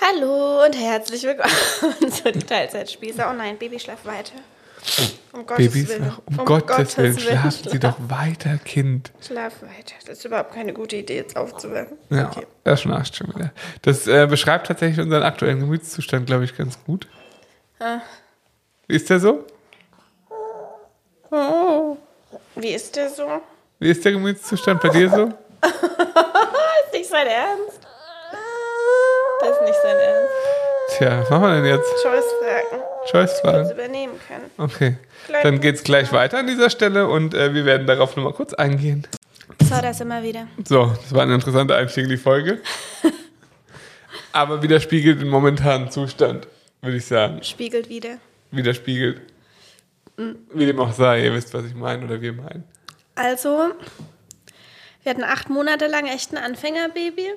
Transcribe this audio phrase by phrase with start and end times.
[0.00, 3.22] Hallo und herzlich willkommen zu die Teilzeitspieße.
[3.28, 4.32] Oh nein, Baby schlaf weiter.
[5.32, 6.12] Um Gottes Babys, Willen.
[6.24, 7.72] Um, um Gottes, Gottes Willen, schlafen schlaf.
[7.72, 9.12] Sie doch weiter, Kind.
[9.20, 9.94] Schlaf weiter.
[10.06, 11.98] Das ist überhaupt keine gute Idee, jetzt aufzuwachen.
[12.08, 12.46] Ja, okay.
[12.64, 13.52] das schnarcht schon wieder.
[13.82, 17.06] Das äh, beschreibt tatsächlich unseren aktuellen Gemütszustand, glaube ich, ganz gut.
[17.78, 18.00] Ah.
[18.86, 19.44] Wie ist der so?
[21.30, 21.98] Oh.
[22.56, 23.42] Wie ist der so?
[23.78, 25.24] Wie ist der Gemütszustand bei dir so?
[26.86, 27.79] ist nicht sein Ernst.
[29.40, 30.32] Das ist nicht sein Ernst.
[30.98, 31.88] Tja, was machen wir denn jetzt?
[32.02, 32.82] Choice-Fragen.
[33.10, 33.70] Choice-Fragen.
[33.70, 34.50] übernehmen können.
[34.58, 34.96] Okay.
[35.26, 38.52] Gleich Dann geht's gleich weiter an dieser Stelle und äh, wir werden darauf nochmal kurz
[38.54, 39.06] eingehen.
[39.62, 40.46] So, das immer wieder.
[40.64, 42.60] So, das war ein interessanter Einstieg in die Folge.
[44.32, 46.46] Aber widerspiegelt den momentanen Zustand,
[46.82, 47.42] würde ich sagen.
[47.42, 48.18] Spiegelt wieder.
[48.50, 49.20] Widerspiegelt.
[50.16, 50.38] Mhm.
[50.52, 52.64] Wie dem auch sei, ihr wisst, was ich meine oder wir meinen.
[53.14, 53.70] Also,
[55.02, 57.28] wir hatten acht Monate lang echt ein Anfängerbaby.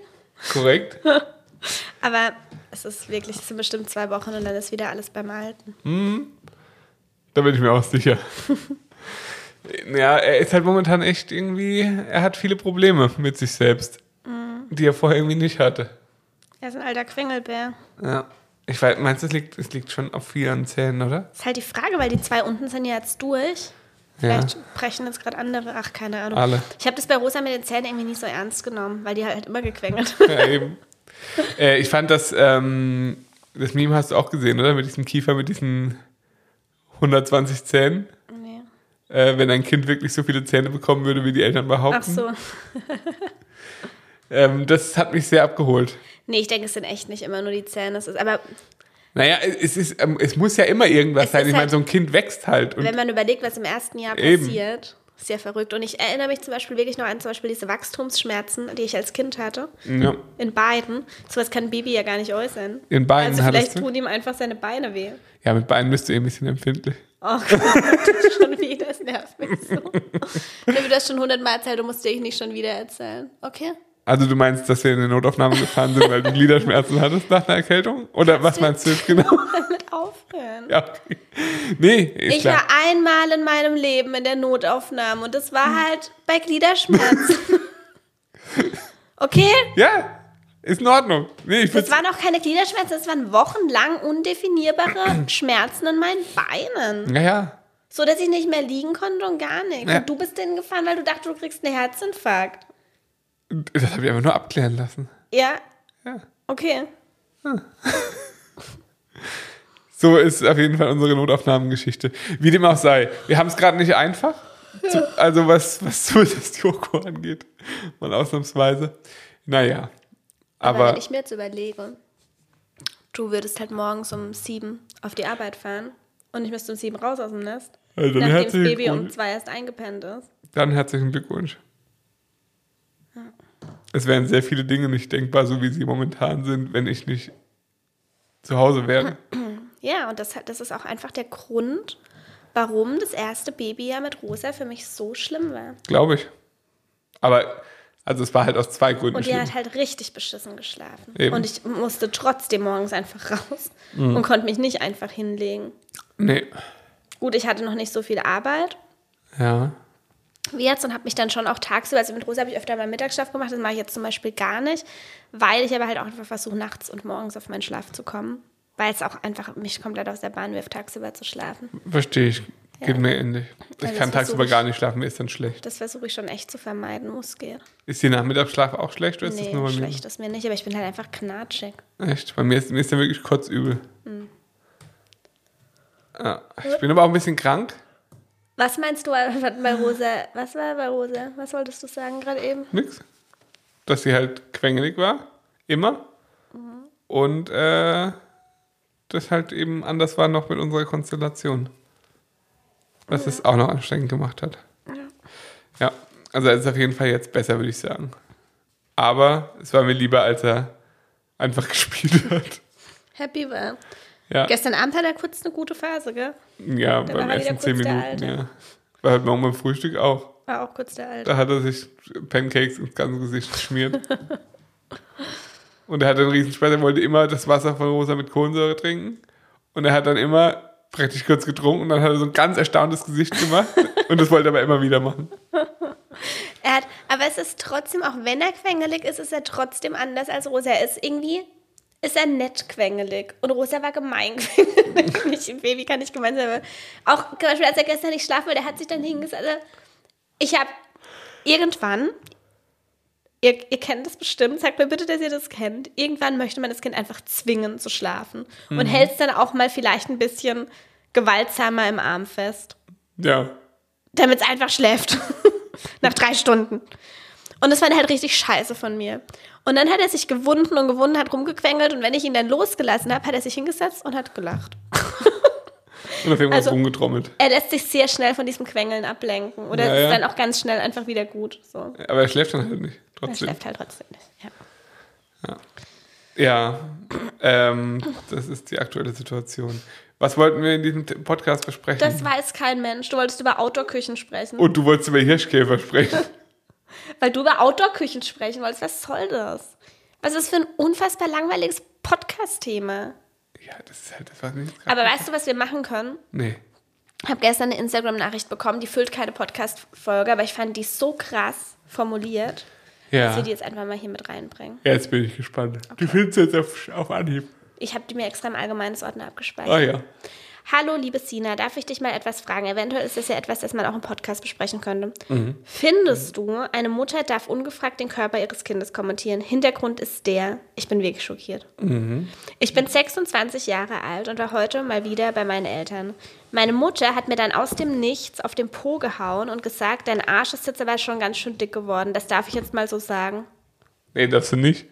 [0.51, 0.99] Korrekt.
[2.01, 2.33] Aber
[2.71, 5.75] es ist wirklich, es sind bestimmt zwei Wochen und dann ist wieder alles beim Alten.
[5.83, 6.27] Mhm.
[7.33, 8.17] Da bin ich mir auch sicher.
[9.95, 14.67] ja, er ist halt momentan echt irgendwie, er hat viele Probleme mit sich selbst, mhm.
[14.69, 15.89] die er vorher irgendwie nicht hatte.
[16.61, 17.73] Er ist ein alter Quengelbär.
[18.01, 18.25] Ja.
[18.65, 21.21] Ich weiß, meinst du, es liegt, es liegt schon auf vielen Zähnen, oder?
[21.31, 23.71] Das ist halt die Frage, weil die zwei unten sind ja jetzt durch.
[24.17, 24.61] Vielleicht ja.
[24.75, 26.39] brechen jetzt gerade andere, ach, keine Ahnung.
[26.39, 26.61] Alle.
[26.79, 29.25] Ich habe das bei Rosa mit den Zähnen irgendwie nicht so ernst genommen, weil die
[29.25, 30.15] halt immer gequengelt.
[30.19, 30.77] Ja, eben.
[31.59, 33.17] äh, ich fand das, ähm,
[33.53, 34.73] das Meme hast du auch gesehen, oder?
[34.73, 35.97] Mit diesem Kiefer, mit diesen
[36.95, 38.07] 120 Zähnen.
[38.41, 38.61] Nee.
[39.15, 41.99] Äh, wenn ein Kind wirklich so viele Zähne bekommen würde, wie die Eltern behaupten.
[41.99, 42.29] Ach so.
[44.29, 45.97] ähm, das hat mich sehr abgeholt.
[46.27, 47.97] Nee, ich denke, es sind echt nicht immer nur die Zähne.
[47.97, 48.39] Es ist, aber
[49.13, 51.41] naja, es, ist, ähm, es muss ja immer irgendwas es sein.
[51.41, 52.75] Ich halt, meine, so ein Kind wächst halt.
[52.77, 54.43] wenn man überlegt, was im ersten Jahr eben.
[54.43, 55.73] passiert, sehr verrückt.
[55.73, 58.95] Und ich erinnere mich zum Beispiel wirklich noch an zum Beispiel diese Wachstumsschmerzen, die ich
[58.95, 59.69] als Kind hatte.
[59.85, 60.15] Ja.
[60.37, 61.05] In beiden.
[61.29, 62.81] So was kann ein Baby ja gar nicht äußern.
[62.89, 65.11] In beiden Also vielleicht tun ihm einfach seine Beine weh.
[65.43, 66.95] Ja, mit Beinen bist du eh ein bisschen empfindlich.
[67.21, 69.77] Oh Gott, das schon wieder, das nervt mich so.
[70.65, 73.29] Wenn du das schon hundertmal erzählt, du musst dir nicht schon wieder erzählen.
[73.41, 73.71] Okay?
[74.05, 77.47] Also du meinst, dass wir in eine Notaufnahme gefahren sind, weil du Gliederschmerzen hattest nach
[77.47, 78.09] einer Erkältung?
[78.13, 79.23] Oder was meinst du jetzt genau?
[79.53, 80.69] Damit aufhören.
[80.69, 81.17] Ja, okay.
[81.79, 82.55] Nee, ist Ich klar.
[82.55, 87.37] war einmal in meinem Leben in der Notaufnahme und das war halt bei Gliederschmerzen.
[89.17, 89.51] Okay?
[89.77, 90.19] Ja,
[90.63, 91.27] ist in Ordnung.
[91.45, 97.05] Nee, ich das waren auch keine Gliederschmerzen, das waren wochenlang undefinierbare Schmerzen in meinen Beinen.
[97.13, 97.57] Naja.
[97.89, 99.89] So, dass ich nicht mehr liegen konnte und gar nichts.
[99.91, 99.99] Ja.
[99.99, 102.65] Und du bist hingefahren, weil du dachtest, du kriegst einen Herzinfarkt.
[103.73, 105.09] Das habe ich einfach nur abklären lassen.
[105.33, 105.55] Ja?
[106.05, 106.21] Ja.
[106.47, 106.83] Okay.
[107.43, 107.61] Ah.
[110.03, 112.11] So ist auf jeden Fall unsere Notaufnahmengeschichte.
[112.37, 113.09] Wie dem auch sei.
[113.27, 114.33] Wir haben es gerade nicht einfach.
[114.91, 117.45] Zu, also was, was das Joko angeht.
[118.01, 118.97] Mal ausnahmsweise.
[119.45, 119.89] Naja.
[120.59, 121.95] Aber, aber wenn ich mir jetzt überlege,
[123.13, 125.91] du würdest halt morgens um sieben auf die Arbeit fahren
[126.33, 129.31] und ich müsste um sieben raus aus dem Nest, also nachdem das Baby um zwei
[129.31, 130.29] erst eingepennt ist.
[130.51, 131.57] Dann herzlichen Glückwunsch.
[133.93, 137.31] Es wären sehr viele Dinge nicht denkbar, so wie sie momentan sind, wenn ich nicht
[138.41, 139.17] zu Hause wäre.
[139.85, 141.99] Ja, und das, das ist auch einfach der Grund,
[142.53, 145.75] warum das erste Babyjahr mit Rosa für mich so schlimm war.
[145.87, 146.29] Glaube ich.
[147.19, 147.61] Aber
[148.05, 149.17] also es war halt aus zwei Gründen.
[149.17, 151.13] Und die hat halt richtig beschissen geschlafen.
[151.19, 151.35] Eben.
[151.35, 154.15] Und ich musste trotzdem morgens einfach raus mhm.
[154.15, 155.73] und konnte mich nicht einfach hinlegen.
[156.17, 156.45] Nee.
[157.19, 158.77] Gut, ich hatte noch nicht so viel Arbeit.
[159.37, 159.73] Ja
[160.51, 162.75] wie jetzt und habe mich dann schon auch tagsüber, also mit Rosa habe ich öfter
[162.75, 164.85] mal Mittagsschlaf gemacht, das mache ich jetzt zum Beispiel gar nicht,
[165.31, 168.43] weil ich aber halt auch einfach versuche, nachts und morgens auf meinen Schlaf zu kommen.
[168.75, 171.69] Weil es auch einfach mich komplett aus der Bahn wirft, tagsüber zu schlafen.
[171.89, 172.41] Verstehe ich.
[172.79, 173.01] Geht ja.
[173.01, 173.45] mir ähnlich.
[173.77, 175.65] Ich also kann tagsüber gar nicht schlafen, mir ist dann schlecht.
[175.65, 177.59] Das versuche ich schon echt zu vermeiden, es geht.
[177.85, 179.77] Ist die Nachmittagsschlaf auch schlecht oder ist nee, das nur bei mir?
[179.77, 181.75] schlecht ist mir nicht, aber ich bin halt einfach knatschig.
[181.99, 182.35] Echt?
[182.35, 183.79] Bei mir ist, mir ist ja wirklich kotzübel.
[184.05, 184.27] Hm.
[186.19, 186.41] Ja.
[186.67, 187.73] Ich bin aber auch ein bisschen krank.
[188.55, 189.11] Was meinst du
[189.63, 190.25] bei Rosa?
[190.33, 191.31] Was war bei Rosa?
[191.35, 192.65] Was wolltest du sagen gerade eben?
[192.71, 192.99] Nix.
[193.85, 195.27] Dass sie halt quengelig war.
[195.67, 196.05] Immer.
[196.53, 196.83] Mhm.
[197.07, 198.11] Und äh,
[199.09, 201.69] das halt eben anders war noch mit unserer Konstellation.
[203.07, 203.29] Was mhm.
[203.29, 204.57] es auch noch anstrengend gemacht hat.
[204.87, 204.93] Ja.
[205.79, 205.91] Ja,
[206.31, 208.11] also er ist auf jeden Fall jetzt besser, würde ich sagen.
[208.95, 210.69] Aber es war mir lieber, als er
[211.37, 212.61] einfach gespielt hat.
[213.13, 213.77] Happy war.
[214.29, 214.45] Ja.
[214.45, 216.33] Gestern Abend hat er kurz eine gute Phase, gell?
[216.57, 218.49] Ja, da beim Essen zehn Minuten, ja.
[219.01, 220.33] War halt morgen beim Frühstück auch.
[220.45, 221.29] War auch kurz der Alte.
[221.29, 221.87] Da hat er sich
[222.29, 223.99] Pancakes ins ganze Gesicht geschmiert.
[225.87, 229.19] und er hat einen Riesenspaß, er wollte immer das Wasser von Rosa mit Kohlensäure trinken.
[229.73, 232.57] Und er hat dann immer praktisch kurz getrunken und dann hat er so ein ganz
[232.57, 233.67] erstauntes Gesicht gemacht.
[234.09, 235.29] und das wollte er aber immer wieder machen.
[236.61, 240.29] Er hat, aber es ist trotzdem, auch wenn er quengelig ist, ist er trotzdem anders
[240.29, 240.69] als Rosa.
[240.69, 241.43] Er ist irgendwie
[242.03, 245.25] ist er nett quengelig und Rosa war gemein quengelig.
[245.47, 246.61] Nicht, Baby kann nicht gemein sein.
[247.05, 249.41] Auch zum Beispiel, als er gestern nicht schlafen wollte, der hat sich dann hingesetzt.
[249.43, 249.57] Also,
[250.39, 250.69] ich habe
[251.43, 252.09] irgendwann,
[253.41, 256.69] ihr, ihr kennt das bestimmt, sagt mir bitte, dass ihr das kennt, irgendwann möchte man
[256.69, 260.67] das Kind einfach zwingen zu schlafen und hält es dann auch mal vielleicht ein bisschen
[261.13, 262.75] gewaltsamer im Arm fest
[263.17, 263.49] Ja.
[264.13, 265.17] damit es einfach schläft.
[266.01, 266.81] Nach drei Stunden.
[267.63, 269.21] Und das war dann halt richtig scheiße von mir.
[269.65, 272.49] Und dann hat er sich gewunden und gewunden, hat rumgequengelt und wenn ich ihn dann
[272.49, 274.73] losgelassen habe, hat er sich hingesetzt und hat gelacht.
[276.25, 277.31] Und auf irgendwas Also- rumgetrommelt.
[277.37, 279.67] Er lässt sich sehr schnell von diesem Quengeln ablenken.
[279.67, 280.19] Oder Ja, es ist ja.
[280.19, 281.59] dann auch ganz schnell einfach wieder gut.
[281.69, 281.79] So.
[282.07, 282.93] Aber er schläft dann halt nicht.
[282.95, 283.47] Er Trotzdem.
[283.47, 284.23] schläft halt trotzdem nicht.
[285.47, 285.57] Ja.
[286.35, 286.79] Ja,
[287.41, 289.81] ähm, das ist die aktuelle Situation.
[290.19, 291.99] Was wollten wir in diesem Podcast besprechen?
[291.99, 293.09] Das weiß kein Mensch.
[293.09, 294.57] Du wolltest über Outdoor-Küchen sprechen.
[294.59, 296.19] Und du wolltest über Hirschkäfer sprechen.
[297.19, 298.81] Weil du über Outdoor-Küchen sprechen wolltest.
[298.81, 299.77] Was soll das?
[300.21, 303.13] Was ist das für ein unfassbar langweiliges Podcast-Thema?
[303.65, 304.87] ja, das ist halt das, was mich jetzt.
[304.87, 306.17] Aber weißt du, was wir machen können?
[306.33, 306.55] Nee.
[307.23, 311.13] Ich habe gestern eine Instagram-Nachricht bekommen, die füllt keine Podcast-Folge, aber ich fand die so
[311.13, 312.65] krass formuliert,
[313.09, 313.35] dass Ja.
[313.37, 314.79] wir die jetzt einfach mal hier mit reinbringen.
[314.83, 315.77] Jetzt bin ich gespannt.
[315.95, 317.47] Du findest jetzt auf, auf Anhieb.
[317.77, 319.71] Ich habe die mir extra im allgemeines Ordner abgespeichert.
[319.73, 320.03] Ah ja.
[320.71, 322.67] Hallo, liebe Sina, darf ich dich mal etwas fragen?
[322.67, 325.13] Eventuell ist das ja etwas, das man auch im Podcast besprechen könnte.
[325.27, 325.55] Mhm.
[325.63, 329.41] Findest du, eine Mutter darf ungefragt den Körper ihres Kindes kommentieren?
[329.41, 331.67] Hintergrund ist der, ich bin wirklich schockiert.
[331.81, 332.29] Mhm.
[332.59, 336.13] Ich bin 26 Jahre alt und war heute mal wieder bei meinen Eltern.
[336.51, 340.21] Meine Mutter hat mir dann aus dem Nichts auf den Po gehauen und gesagt, dein
[340.21, 342.13] Arsch ist jetzt aber schon ganz schön dick geworden.
[342.13, 343.45] Das darf ich jetzt mal so sagen.
[344.13, 344.85] Nee, darfst du nicht.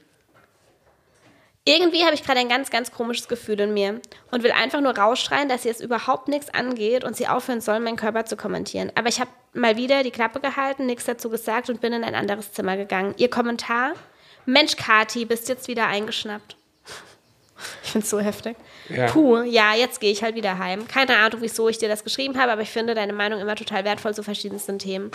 [1.64, 4.98] Irgendwie habe ich gerade ein ganz, ganz komisches Gefühl in mir und will einfach nur
[4.98, 8.92] rausschreien, dass ihr es überhaupt nichts angeht und sie aufhören sollen, meinen Körper zu kommentieren.
[8.96, 12.16] Aber ich habe mal wieder die Klappe gehalten, nichts dazu gesagt und bin in ein
[12.16, 13.14] anderes Zimmer gegangen.
[13.18, 13.94] Ihr Kommentar?
[14.48, 16.58] Mensch, Kati, bist jetzt wieder eingeschnappt.
[17.84, 18.58] Ich finde es so heftig.
[18.90, 19.06] Ja.
[19.06, 20.88] Puh, ja, jetzt gehe ich halt wieder heim.
[20.88, 23.84] Keine Ahnung, wieso ich dir das geschrieben habe, aber ich finde deine Meinung immer total
[23.84, 25.12] wertvoll zu verschiedensten Themen.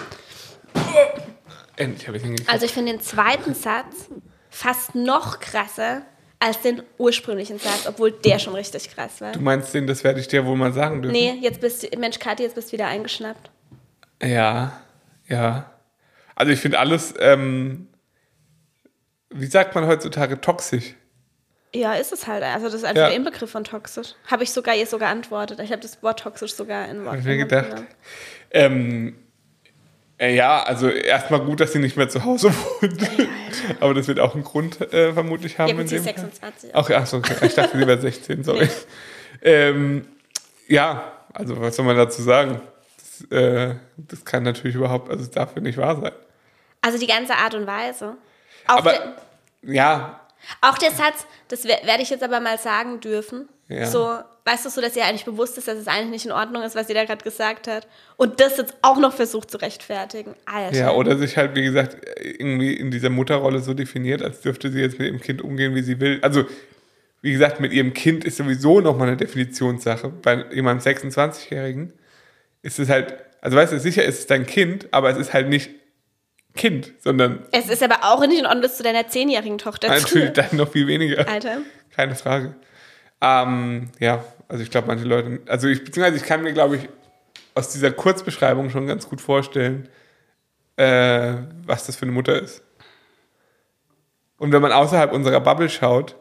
[1.75, 2.53] Endlich habe ich ihn gekriegt.
[2.53, 4.11] Also ich finde den zweiten Satz
[4.49, 6.03] fast noch krasser
[6.39, 9.33] als den ursprünglichen Satz, obwohl der schon richtig krass war.
[9.33, 11.13] du meinst den, das werde ich dir wohl mal sagen dürfen?
[11.15, 13.51] Nee, jetzt bist du, Mensch, Kathi, jetzt bist du wieder eingeschnappt.
[14.23, 14.81] Ja,
[15.29, 15.71] ja.
[16.35, 17.89] Also ich finde alles, ähm,
[19.31, 20.95] wie sagt man heutzutage, toxisch.
[21.75, 22.43] Ja, ist es halt.
[22.43, 23.09] Also das ist einfach Ja.
[23.09, 24.15] der Inbegriff von toxisch.
[24.31, 25.61] Habe ich sogar ihr so geantwortet.
[25.61, 27.09] Ich habe das Wort toxisch sogar in Wort.
[27.09, 27.83] Habe ich mir gedacht.
[28.51, 29.13] Ähm, äh,
[30.21, 33.01] ja, also erstmal gut, dass sie nicht mehr zu Hause wohnt.
[33.81, 35.75] Aber das wird auch einen Grund äh, vermutlich haben.
[35.75, 36.15] Ja, in sie dem Fall.
[36.15, 36.71] 26.
[36.75, 37.47] Ach, ach so, okay.
[37.47, 38.69] ich dachte, sie wäre 16, sorry.
[39.43, 40.07] ähm,
[40.69, 42.61] ja, also was soll man dazu sagen?
[42.97, 46.13] Das, äh, das kann natürlich überhaupt, also es darf ja nicht wahr sein.
[46.83, 48.17] Also die ganze Art und Weise.
[48.67, 49.17] Auch, Aber der,
[49.75, 50.21] ja,
[50.61, 53.49] auch der Satz, das wer- werde ich jetzt aber mal sagen dürfen.
[53.69, 53.87] Ja.
[53.87, 56.63] So, weißt du, so, dass ihr eigentlich bewusst ist, dass es eigentlich nicht in Ordnung
[56.63, 57.89] ist, was sie da gerade gesagt hat.
[58.17, 60.35] Und das jetzt auch noch versucht zu rechtfertigen.
[60.45, 60.77] Alter.
[60.77, 64.81] ja, oder sich halt, wie gesagt, irgendwie in dieser Mutterrolle so definiert, als dürfte sie
[64.81, 66.21] jetzt mit ihrem Kind umgehen, wie sie will.
[66.23, 66.45] Also,
[67.23, 70.11] wie gesagt, mit ihrem Kind ist sowieso nochmal eine Definitionssache.
[70.11, 71.93] Bei jemandem 26-Jährigen
[72.63, 75.49] ist es halt, also weißt du, sicher ist es dein Kind, aber es ist halt
[75.49, 75.71] nicht
[76.55, 80.33] Kind, sondern Es ist aber auch nicht in Ordnung, dass du deiner zehnjährigen Tochter natürlich
[80.33, 81.29] dann noch viel weniger.
[81.29, 81.59] Alter.
[81.95, 82.55] Keine Frage.
[83.27, 86.89] Ähm, ja, also ich glaube, manche Leute, also ich, beziehungsweise ich kann mir, glaube ich,
[87.55, 89.89] aus dieser Kurzbeschreibung schon ganz gut vorstellen,
[90.77, 92.63] äh, was das für eine Mutter ist.
[94.39, 96.17] Und wenn man außerhalb unserer Bubble schaut,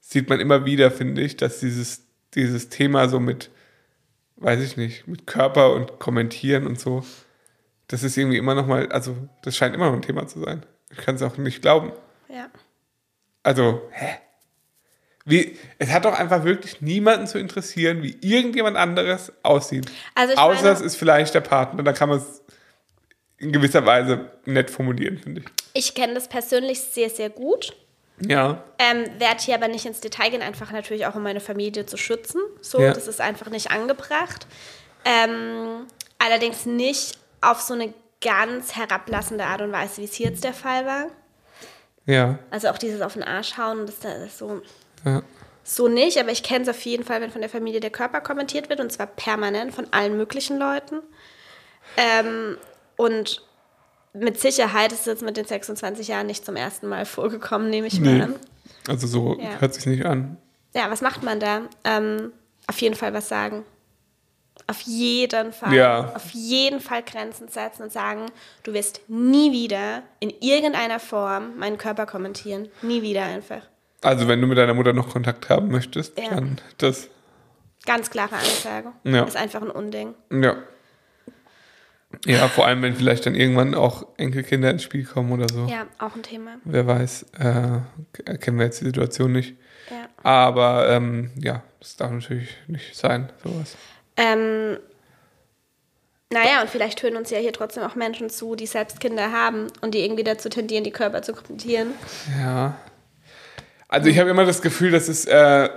[0.00, 3.50] sieht man immer wieder, finde ich, dass dieses, dieses Thema so mit,
[4.36, 7.04] weiß ich nicht, mit Körper und Kommentieren und so,
[7.88, 10.64] das ist irgendwie immer noch mal, also das scheint immer noch ein Thema zu sein.
[10.90, 11.92] Ich kann es auch nicht glauben.
[12.28, 12.48] Ja.
[13.42, 14.18] Also, hä?
[15.28, 19.90] Wie, es hat doch einfach wirklich niemanden zu interessieren, wie irgendjemand anderes aussieht.
[20.14, 22.42] Also Außer meine- es ist vielleicht der Partner, da kann man es
[23.36, 25.46] in gewisser Weise nett formulieren, finde ich.
[25.74, 27.76] Ich kenne das persönlich sehr, sehr gut.
[28.26, 28.64] Ja.
[28.80, 31.96] Ähm, werde hier aber nicht ins Detail gehen, einfach natürlich auch um meine Familie zu
[31.96, 32.40] schützen.
[32.60, 32.92] So, Ja.
[32.92, 34.46] das ist einfach nicht angebracht.
[35.04, 35.86] Ähm,
[36.18, 40.52] allerdings nicht auf so eine ganz herablassende Art und Weise, wie es hier jetzt der
[40.54, 41.06] Fall war.
[42.06, 42.38] Ja.
[42.50, 44.62] Also auch dieses auf den Arsch hauen, das, das ist so,
[45.04, 45.22] ja.
[45.64, 46.18] so nicht.
[46.18, 48.80] Aber ich kenne es auf jeden Fall, wenn von der Familie der Körper kommentiert wird
[48.80, 51.00] und zwar permanent von allen möglichen Leuten.
[51.96, 52.56] Ähm,
[52.96, 53.42] und
[54.12, 57.86] mit Sicherheit ist es jetzt mit den 26 Jahren nicht zum ersten Mal vorgekommen, nehme
[57.86, 58.18] ich Nee.
[58.18, 58.34] mal an.
[58.88, 59.58] Also so Ja.
[59.60, 60.36] hört sich nicht an.
[60.74, 61.62] Ja, was macht man da?
[61.84, 62.32] Ähm,
[62.66, 63.64] auf jeden Fall was sagen.
[64.66, 65.72] Auf jeden Fall.
[65.74, 66.12] Ja.
[66.14, 68.26] Auf jeden Fall Grenzen setzen und sagen,
[68.64, 72.68] du wirst nie wieder in irgendeiner Form meinen Körper kommentieren.
[72.82, 73.62] Nie wieder einfach.
[74.02, 76.30] Also wenn du mit deiner Mutter noch Kontakt haben möchtest, Ja.
[76.30, 77.08] dann das.
[77.86, 78.92] Ganz klare Ansage.
[79.04, 79.24] Ja.
[79.24, 80.14] Ist einfach ein Unding.
[80.30, 80.56] Ja.
[82.24, 85.66] Ja, vor allem, wenn vielleicht dann irgendwann auch Enkelkinder ins Spiel kommen oder so.
[85.66, 86.56] Ja, auch ein Thema.
[86.64, 87.80] Wer weiß, äh,
[88.38, 89.56] kennen wir jetzt die Situation nicht.
[89.90, 90.08] Ja.
[90.22, 93.76] Aber ähm, ja, das darf natürlich nicht sein, sowas.
[94.16, 94.78] Ähm,
[96.32, 99.66] naja, und vielleicht hören uns ja hier trotzdem auch Menschen zu, die selbst Kinder haben
[99.82, 101.88] und die irgendwie dazu tendieren, die Körper zu kommentieren.
[102.40, 102.76] Ja.
[103.88, 105.68] Also ich habe immer das Gefühl, dass es äh,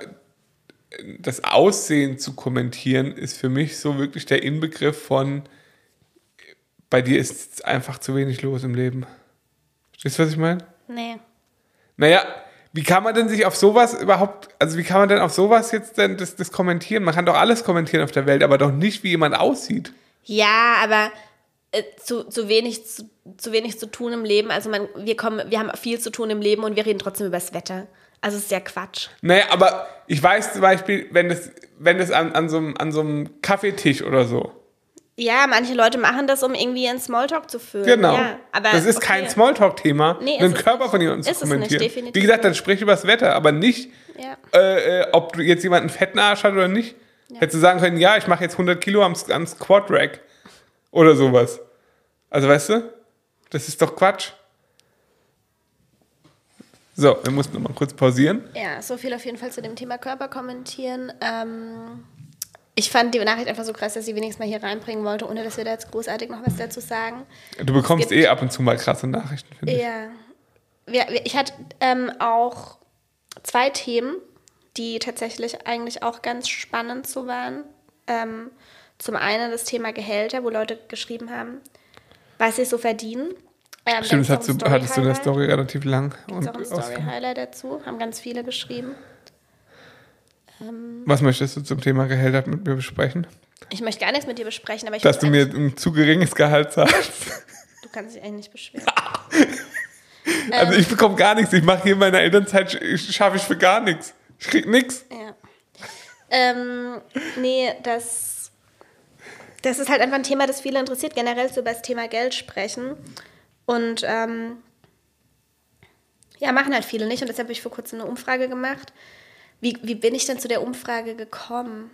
[1.19, 5.43] das Aussehen zu kommentieren ist für mich so wirklich der Inbegriff von
[6.89, 9.05] bei dir ist einfach zu wenig los im Leben.
[9.91, 10.57] Verstehst du, was ich meine?
[10.89, 11.15] Nee.
[11.95, 12.25] Naja,
[12.73, 15.71] wie kann man denn sich auf sowas überhaupt, also wie kann man denn auf sowas
[15.71, 17.03] jetzt denn das, das kommentieren?
[17.03, 19.93] Man kann doch alles kommentieren auf der Welt, aber doch nicht, wie jemand aussieht.
[20.23, 21.11] Ja, aber
[21.71, 24.51] äh, zu, zu, wenig, zu, zu wenig zu tun im Leben.
[24.51, 27.27] Also man, wir, kommen, wir haben viel zu tun im Leben und wir reden trotzdem
[27.27, 27.87] über das Wetter.
[28.21, 29.07] Also ist ja Quatsch.
[29.21, 31.49] Naja, aber ich weiß zum Beispiel, wenn das,
[31.79, 34.51] wenn das an, an, so einem, an so einem Kaffeetisch oder so.
[35.17, 37.85] Ja, manche Leute machen das, um irgendwie einen Smalltalk zu führen.
[37.85, 38.15] Genau.
[38.15, 39.05] Ja, aber das ist okay.
[39.07, 40.91] kein Smalltalk-Thema, Nee, einen Körper nicht.
[40.91, 41.81] von jemandem zu Ist es nicht, kommentieren.
[41.83, 44.37] definitiv Wie gesagt, dann sprich über das Wetter, aber nicht, Ja.
[44.57, 46.95] äh, äh, ob du jetzt jemanden fetten Arsch hat oder nicht.
[47.35, 50.19] Hättest du sagen können, ja, ich mache jetzt 100 Kilo am, am Squat-Rack
[50.91, 51.59] oder sowas.
[52.29, 52.93] Also weißt du,
[53.51, 54.31] das ist doch Quatsch.
[56.95, 58.43] So, wir mussten noch mal kurz pausieren.
[58.53, 61.11] Ja, so viel auf jeden Fall zu dem Thema Körper kommentieren.
[61.21, 62.03] Ähm,
[62.75, 65.43] ich fand die Nachricht einfach so krass, dass sie wenigstens mal hier reinbringen wollte, ohne
[65.43, 67.23] dass wir da jetzt großartig noch was dazu sagen.
[67.63, 69.81] Du bekommst eh ab und zu mal krasse Nachrichten, finde ich.
[69.81, 70.09] Ja.
[70.85, 72.77] Wir, wir, ich hatte ähm, auch
[73.43, 74.15] zwei Themen,
[74.77, 77.63] die tatsächlich eigentlich auch ganz spannend so waren.
[78.07, 78.51] Ähm,
[78.97, 81.57] zum einen das Thema Gehälter, wo Leute geschrieben haben,
[82.37, 83.33] was sie so verdienen.
[83.85, 85.15] Ähm, Stimmt, da das ein hattest du in der.
[85.15, 86.13] Story relativ lang.
[86.27, 86.65] Gibt's auch ein.
[86.65, 88.95] Story-Highlight dazu, haben ganz viele geschrieben.
[91.05, 93.25] Was möchtest du zum Thema Gehälter mit mir besprechen?
[93.71, 96.35] Ich möchte gar nichts mit dir besprechen, aber ich Dass du mir ein zu geringes
[96.35, 97.11] Gehalt zahlst.
[97.81, 98.85] du kannst dich eigentlich nicht beschweren.
[100.51, 100.79] Also Ähm.
[100.79, 101.51] ich bekomme gar nichts.
[101.51, 104.13] Ich mache hier in meiner Elternzeit, sch- schaffe ich für gar nichts.
[104.39, 105.03] Ich krieg nichts.
[105.09, 105.33] Ja.
[106.29, 107.01] Ähm,
[107.41, 108.51] nee, das,
[109.63, 112.35] das ist halt einfach ein Thema, das viele interessiert, generell so über das Thema Geld
[112.35, 112.95] sprechen.
[113.65, 114.57] Und ähm,
[116.39, 117.21] ja, machen halt viele nicht.
[117.21, 118.93] Und deshalb habe ich vor kurzem eine Umfrage gemacht.
[119.59, 121.91] Wie, wie bin ich denn zu der Umfrage gekommen?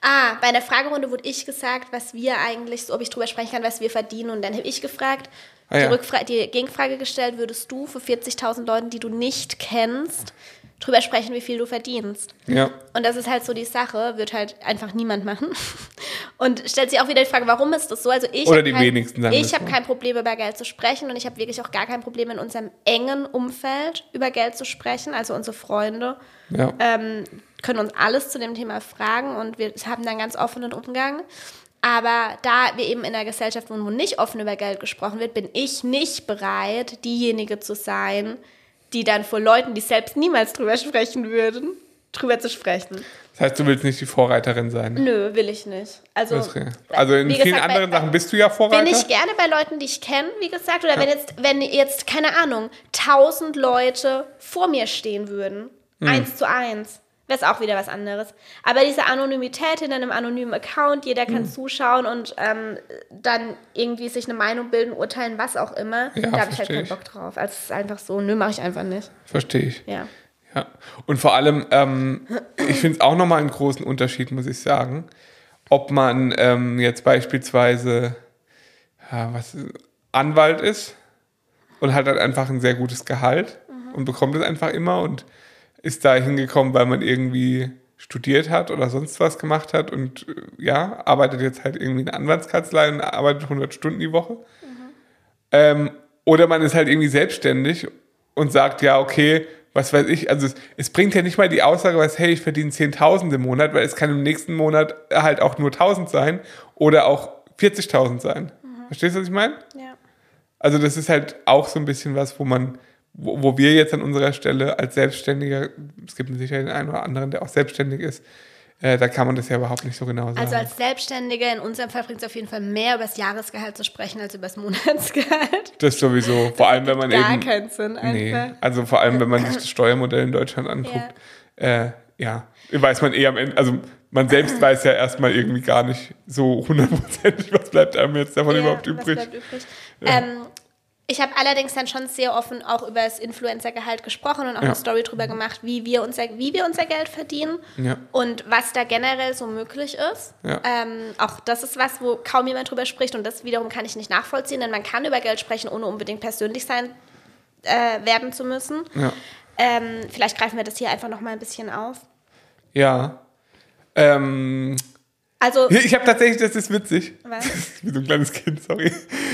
[0.00, 3.52] Ah, bei einer Fragerunde wurde ich gesagt, was wir eigentlich, so ob ich drüber sprechen
[3.52, 4.30] kann, was wir verdienen.
[4.30, 5.28] Und dann habe ich gefragt,
[5.72, 5.88] Ah, die, ja.
[5.88, 10.34] Rückfra die Gegenfrage gestellt, würdest du für 40.000 Leuten, die du nicht kennst,
[10.82, 12.34] drüber sprechen, wie viel du verdienst?
[12.46, 12.70] Ja.
[12.92, 15.48] Und das ist halt so die Sache, wird halt einfach niemand machen.
[16.38, 18.10] Und stellt sich auch wieder die Frage, warum ist das so?
[18.10, 21.08] Also ich Oder die kein, wenigsten, sagen Ich habe kein Problem, über Geld zu sprechen
[21.08, 24.64] und ich habe wirklich auch gar kein Problem, in unserem engen Umfeld über Geld zu
[24.64, 26.16] sprechen, also unsere Freunde
[26.50, 26.72] Ja.
[26.80, 27.24] ähm,
[27.62, 31.22] können uns alles zu dem Thema fragen und wir haben dann ganz offenen Umgang.
[31.80, 35.34] Aber da wir eben in einer Gesellschaft wohnen, wo nicht offen über Geld gesprochen wird,
[35.34, 38.36] bin ich nicht bereit, diejenige zu sein,
[38.92, 41.70] die dann vor Leuten, die selbst niemals drüber sprechen würden,
[42.12, 43.04] drüber zu sprechen.
[43.32, 44.92] Das heißt, du willst nicht die Vorreiterin sein.
[44.94, 46.00] Nö, will ich nicht.
[46.12, 46.66] Also, okay.
[46.90, 48.84] Also in vielen gesagt, anderen bei- Sachen bist du ja Vorreiter.
[48.84, 52.06] bin ich gerne bei Leuten, die ich kenne, wie gesagt, oder wenn jetzt, wenn jetzt,
[52.06, 55.70] keine Ahnung, tausend Leute vor mir stehen würden,
[56.00, 56.08] Hm.
[56.08, 58.34] eins zu eins, wäre es auch wieder was anderes.
[58.62, 62.78] Aber diese Anonymität hinter einem anonymen Account, jeder kann zuschauen und ähm,
[63.10, 66.68] dann irgendwie sich eine Meinung bilden, urteilen, was auch immer, Ja, da habe ich halt
[66.68, 66.88] keinen ich.
[66.88, 67.36] Bock drauf.
[67.36, 69.10] Also es ist einfach so, nö, mache ich einfach nicht.
[69.24, 69.82] Verstehe ich.
[69.86, 70.08] Ja.
[70.54, 70.66] Ja.
[71.06, 72.26] Und vor allem, ähm,
[72.56, 75.06] ich finde es auch nochmal einen großen Unterschied, muss ich sagen,
[75.70, 78.16] ob man ähm, jetzt beispielsweise
[79.10, 79.56] ja, was,
[80.12, 80.94] Anwalt ist
[81.80, 83.58] und hat halt einfach ein sehr gutes Gehalt
[83.94, 85.24] und bekommt es einfach immer und
[85.82, 90.34] ist da hingekommen, weil man irgendwie studiert hat oder sonst was gemacht hat und äh,
[90.58, 94.38] ja, arbeitet jetzt halt irgendwie in einer Anwaltskanzlei und arbeitet 100 Stunden die Woche.
[95.52, 95.90] Ähm,
[96.24, 97.86] oder man ist halt irgendwie selbstständig
[98.34, 101.62] und sagt, ja, okay, was weiß ich, also es, es bringt ja nicht mal die
[101.62, 105.40] Aussage, was, hey, ich verdiene 10.000 im Monat, weil es kann im nächsten Monat halt
[105.40, 106.40] auch nur 1.000 sein
[106.74, 108.52] oder auch 40.000 sein.
[108.88, 109.54] Verstehst du, was ich meine?
[109.74, 109.94] Ja.
[110.58, 112.78] Also das ist halt auch so ein bisschen was, wo man,
[113.14, 115.70] wo, wo wir jetzt an unserer Stelle als Selbstständiger,
[116.06, 118.22] es gibt sicher den einen oder anderen, der auch selbstständig ist,
[118.80, 120.38] äh, da kann man das ja überhaupt nicht so genau sagen.
[120.38, 123.76] Also als Selbstständiger in unserem Fall bringt es auf jeden Fall mehr über das Jahresgehalt
[123.76, 125.74] zu sprechen als über das Monatsgehalt.
[125.78, 127.40] das sowieso, vor allem wenn man Gar eben...
[127.40, 128.12] keinen Sinn einfach.
[128.12, 131.14] Nee, also vor allem, wenn man sich das Steuermodell in Deutschland anguckt,
[131.60, 133.78] ja, äh, ja weiß man eh am Ende, also
[134.10, 138.56] man selbst weiß ja erstmal irgendwie gar nicht so hundertprozentig, was bleibt einem jetzt davon
[138.56, 139.14] Ja, überhaupt was übrig.
[139.14, 139.62] bleibt übrig?
[140.04, 140.46] Ähm,
[141.08, 144.68] Ich habe allerdings dann schon sehr offen auch über das Influencer-Gehalt gesprochen und auch Ja.
[144.68, 147.96] eine Story drüber gemacht, wie wir, unser, wie wir unser Geld verdienen Ja.
[148.12, 150.32] und was da generell so möglich ist.
[150.42, 150.60] Ja.
[150.64, 153.96] Ähm, auch das ist was, wo kaum jemand drüber spricht und das wiederum kann ich
[153.96, 156.94] nicht nachvollziehen, denn man kann über Geld sprechen, ohne unbedingt persönlich sein
[157.64, 158.84] äh, werden zu müssen.
[159.58, 161.98] Ähm, vielleicht greifen wir das hier einfach noch mal ein bisschen auf.
[162.72, 163.18] Ja.
[163.94, 164.76] Ähm,
[165.42, 167.14] Also, ich habe tatsächlich, das ist witzig.
[167.24, 167.44] Was?
[167.82, 168.92] Wie so ein kleines Kind, sorry.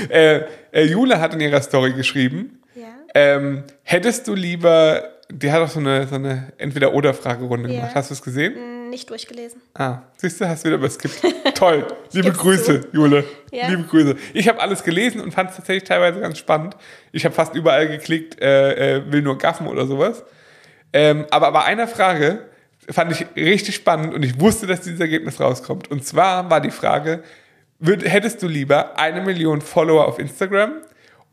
[0.09, 2.87] Äh, äh, Jule hat in ihrer Story geschrieben, ja.
[3.13, 7.75] ähm, hättest du lieber, die hat auch so eine, so eine Entweder-Oder-Fragerunde Ja.
[7.81, 7.95] gemacht.
[7.95, 8.89] Hast du es gesehen?
[8.89, 9.61] Nicht durchgelesen.
[9.75, 11.21] Ah, siehst du, hast wieder überskippt.
[11.53, 11.85] Toll.
[12.11, 13.23] Liebe Grüße, Jule.
[13.51, 13.67] Ja.
[13.67, 14.15] Liebe Grüße.
[14.33, 16.75] Ich habe alles gelesen und fand es tatsächlich teilweise ganz spannend.
[17.11, 20.23] Ich habe fast überall geklickt, äh, äh, will nur gaffen oder sowas.
[20.91, 22.49] Ähm, aber bei einer Frage
[22.91, 25.89] fand ich richtig spannend und ich wusste, dass dieses Ergebnis rauskommt.
[25.91, 27.23] Und zwar war die Frage,
[27.79, 30.73] würd, hättest du lieber eine Million Follower auf Instagram